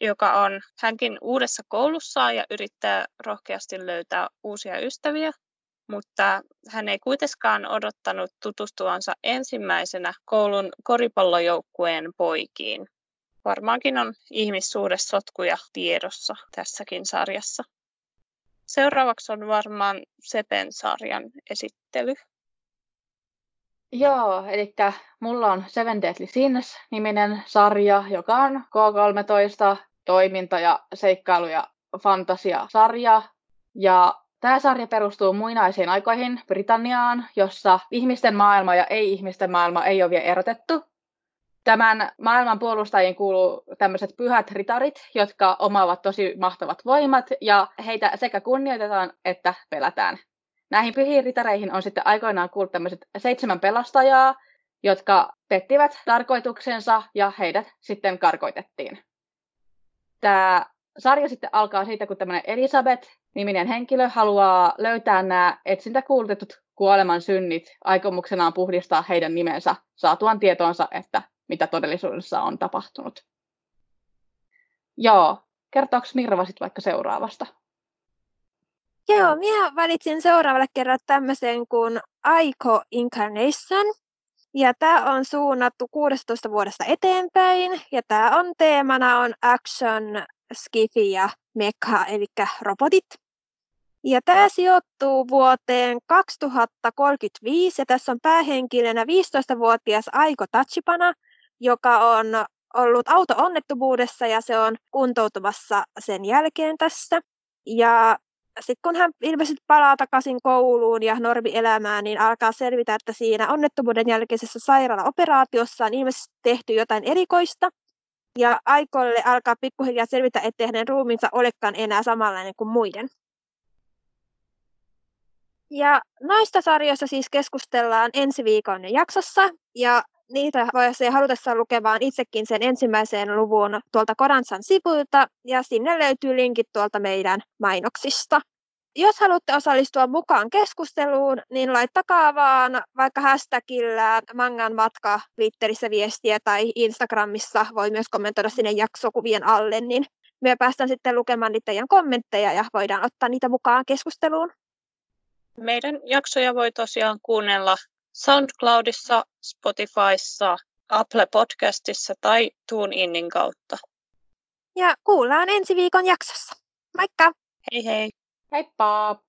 joka 0.02 0.42
on 0.42 0.62
hänkin 0.82 1.18
uudessa 1.22 1.64
koulussa 1.68 2.32
ja 2.32 2.46
yrittää 2.50 3.06
rohkeasti 3.26 3.86
löytää 3.86 4.28
uusia 4.44 4.80
ystäviä, 4.80 5.32
mutta 5.88 6.42
hän 6.70 6.90
ei 6.90 7.00
kuitenkaan 7.00 7.66
odottanut 7.66 8.32
tutustuansa 8.44 9.14
ensimmäisenä 9.24 10.14
koulun 10.26 10.70
koripallojoukkueen 10.84 12.12
poikiin. 12.18 12.88
Varmaankin 13.46 13.98
on 13.98 14.14
ihmissuhdesotkuja 14.32 15.58
tiedossa 15.74 16.36
tässäkin 16.56 17.06
sarjassa. 17.06 17.64
Seuraavaksi 18.66 19.32
on 19.32 19.48
varmaan 19.48 20.02
Sepen 20.20 20.68
sarjan 20.74 21.24
esittely. 21.50 22.14
Joo, 23.92 24.46
eli 24.46 24.74
mulla 25.20 25.52
on 25.52 25.64
Seven 25.68 26.02
Deadly 26.02 26.26
Sins-niminen 26.26 27.44
sarja, 27.46 28.04
joka 28.10 28.36
on 28.36 28.56
K13 28.56 29.87
toiminta- 30.08 30.60
ja 30.60 30.80
seikkailu- 30.94 31.48
ja 31.48 31.68
fantasiasarja. 32.04 33.22
Ja 33.76 34.16
tämä 34.40 34.60
sarja 34.60 34.88
perustuu 34.88 35.34
muinaisiin 35.34 35.90
aikoihin 35.90 36.42
Britanniaan, 36.48 37.26
jossa 37.36 37.80
ihmisten 37.92 38.36
maailma 38.36 38.76
ja 38.76 38.86
ei-ihmisten 38.86 39.52
maailma 39.52 39.86
ei 39.86 40.04
ole 40.04 40.10
vielä 40.10 40.24
erotettu. 40.24 40.84
Tämän 41.64 42.12
maailman 42.22 42.60
puolustajiin 42.60 43.16
kuuluu 43.16 43.64
tämmöiset 43.78 44.10
pyhät 44.18 44.52
ritarit, 44.52 45.10
jotka 45.16 45.56
omaavat 45.60 46.02
tosi 46.02 46.36
mahtavat 46.40 46.86
voimat, 46.86 47.30
ja 47.42 47.68
heitä 47.86 48.12
sekä 48.16 48.42
kunnioitetaan 48.42 49.14
että 49.26 49.54
pelätään. 49.70 50.18
Näihin 50.70 50.94
pyhiin 50.94 51.24
ritareihin 51.24 51.74
on 51.74 51.82
sitten 51.82 52.08
aikoinaan 52.08 52.50
kuullut 52.50 52.72
tämmöiset 52.72 53.08
seitsemän 53.18 53.60
pelastajaa, 53.60 54.36
jotka 54.84 55.34
pettivät 55.48 56.02
tarkoituksensa 56.06 57.04
ja 57.16 57.32
heidät 57.40 57.72
sitten 57.80 58.20
karkoitettiin. 58.20 59.00
Tämä 60.20 60.66
sarja 60.98 61.30
sitten 61.30 61.50
alkaa 61.54 61.86
siitä, 61.86 62.08
kun 62.08 62.18
tämmöinen 62.18 62.44
Elisabeth-niminen 62.48 63.68
henkilö 63.68 64.10
haluaa 64.10 64.74
löytää 64.78 65.24
nämä 65.24 65.58
etsintäkuulutetut 65.66 66.62
kuoleman 66.76 67.22
synnit 67.22 67.78
aikomuksenaan 67.84 68.54
puhdistaa 68.54 69.02
heidän 69.10 69.36
nimensä 69.36 69.76
saatuan 69.96 70.40
tietoonsa, 70.40 70.88
että 70.92 71.22
mitä 71.48 71.68
todellisuudessa 71.68 72.42
on 72.42 72.58
tapahtunut. 72.58 73.26
Joo. 74.98 75.38
Kertooko 75.72 76.08
Mirva 76.14 76.46
sitten 76.46 76.66
vaikka 76.66 76.82
seuraavasta? 76.82 77.46
Joo, 79.10 79.36
minä 79.36 79.76
valitsin 79.76 80.22
seuraavalle 80.22 80.66
kerralle 80.74 81.04
tämmöisen 81.06 81.68
kuin 81.68 82.00
Aiko 82.24 82.82
Incarnation. 82.92 83.86
Ja 84.58 84.74
tämä 84.80 85.14
on 85.14 85.26
suunnattu 85.26 85.88
16 85.92 86.52
vuodesta 86.52 86.86
eteenpäin. 86.86 87.82
Ja 87.92 88.02
tämä 88.08 88.40
on 88.40 88.54
teemana 88.58 89.20
on 89.20 89.34
action, 89.42 90.04
skifi 90.54 91.12
ja 91.12 91.30
mecha, 91.56 92.06
eli 92.06 92.26
robotit. 92.62 93.06
Ja 94.04 94.22
tämä 94.26 94.50
sijoittuu 94.50 95.28
vuoteen 95.30 95.98
2035 96.06 97.82
ja 97.82 97.86
tässä 97.86 98.12
on 98.12 98.18
päähenkilönä 98.22 99.04
15-vuotias 99.04 100.06
Aiko 100.14 100.46
Tachipana, 100.52 101.14
joka 101.60 101.98
on 101.98 102.26
ollut 102.74 103.10
auto-onnettomuudessa 103.10 104.28
ja 104.28 104.42
se 104.42 104.60
on 104.60 104.76
kuntoutumassa 104.92 105.84
sen 106.00 106.26
jälkeen 106.26 106.78
tässä. 106.78 107.20
Ja 107.66 108.18
sitten 108.60 108.82
kun 108.84 108.96
hän 108.96 109.12
ilmeisesti 109.22 109.64
palaa 109.68 109.98
takaisin 109.98 110.38
kouluun 110.44 111.04
ja 111.04 111.20
normielämään, 111.20 112.04
niin 112.04 112.20
alkaa 112.20 112.52
selvitä, 112.52 112.96
että 112.96 113.14
siinä 113.14 113.54
onnettomuuden 113.54 114.08
jälkeisessä 114.08 114.60
sairaalaoperaatiossa 114.60 115.86
on 115.86 115.94
ilmeisesti 115.94 116.36
tehty 116.42 116.74
jotain 116.74 117.04
erikoista. 117.04 117.70
Ja 118.38 118.60
aikoille 118.66 119.24
alkaa 119.26 119.56
pikkuhiljaa 119.62 120.06
selvitä, 120.06 120.40
ettei 120.40 120.68
hänen 120.68 120.88
ruumiinsa 120.88 121.30
olekaan 121.32 121.76
enää 121.78 122.04
samanlainen 122.04 122.54
kuin 122.58 122.70
muiden. 122.70 123.08
Ja 125.70 126.02
noista 126.22 126.62
sarjoista 126.62 127.08
siis 127.08 127.30
keskustellaan 127.30 128.10
ensi 128.14 128.44
viikon 128.44 128.94
jaksossa. 128.94 129.50
Ja 129.76 130.04
niitä 130.32 130.68
voi 130.74 131.10
halutessaan 131.12 131.58
lukemaan 131.58 131.98
itsekin 132.02 132.46
sen 132.48 132.64
ensimmäisen 132.64 133.36
luvun 133.36 133.80
tuolta 133.92 134.16
Koransan 134.16 134.64
sivuilta, 134.64 135.28
ja 135.46 135.64
sinne 135.64 136.00
löytyy 136.00 136.36
linkit 136.36 136.68
tuolta 136.74 137.00
meidän 137.00 137.40
mainoksista. 137.60 138.42
Jos 138.96 139.20
haluatte 139.20 139.56
osallistua 139.56 140.08
mukaan 140.08 140.50
keskusteluun, 140.50 141.38
niin 141.52 141.74
laittakaa 141.74 142.36
vaan 142.36 142.82
vaikka 142.98 143.22
hashtagillä 143.22 144.22
Mangan 144.34 144.76
matka 144.76 145.20
Twitterissä 145.36 145.90
viestiä 145.90 146.38
tai 146.44 146.72
Instagramissa 146.76 147.66
voi 147.76 147.92
myös 147.92 148.06
kommentoida 148.12 148.50
sinne 148.50 148.72
jaksokuvien 148.72 149.48
alle, 149.48 149.82
niin 149.82 150.06
me 150.42 150.56
päästään 150.60 150.90
sitten 150.90 151.16
lukemaan 151.16 151.52
niitä 151.52 151.66
teidän 151.66 151.88
kommentteja 151.88 152.54
ja 152.54 152.66
voidaan 152.74 153.06
ottaa 153.06 153.30
niitä 153.30 153.50
mukaan 153.50 153.84
keskusteluun. 153.88 154.52
Meidän 155.58 156.00
jaksoja 156.06 156.56
voi 156.56 156.72
tosiaan 156.72 157.20
kuunnella 157.24 157.76
SoundCloudissa, 158.18 159.24
Spotifyssa, 159.42 160.58
Apple 160.90 161.28
Podcastissa 161.32 162.14
tai 162.22 162.52
TuneInin 162.70 163.30
kautta. 163.30 163.78
Ja 164.76 164.96
kuullaan 165.04 165.50
ensi 165.50 165.76
viikon 165.76 166.06
jaksossa. 166.06 166.56
Moikka! 166.98 167.32
Hei 167.72 167.86
hei! 167.86 168.10
Heippa! 168.52 169.20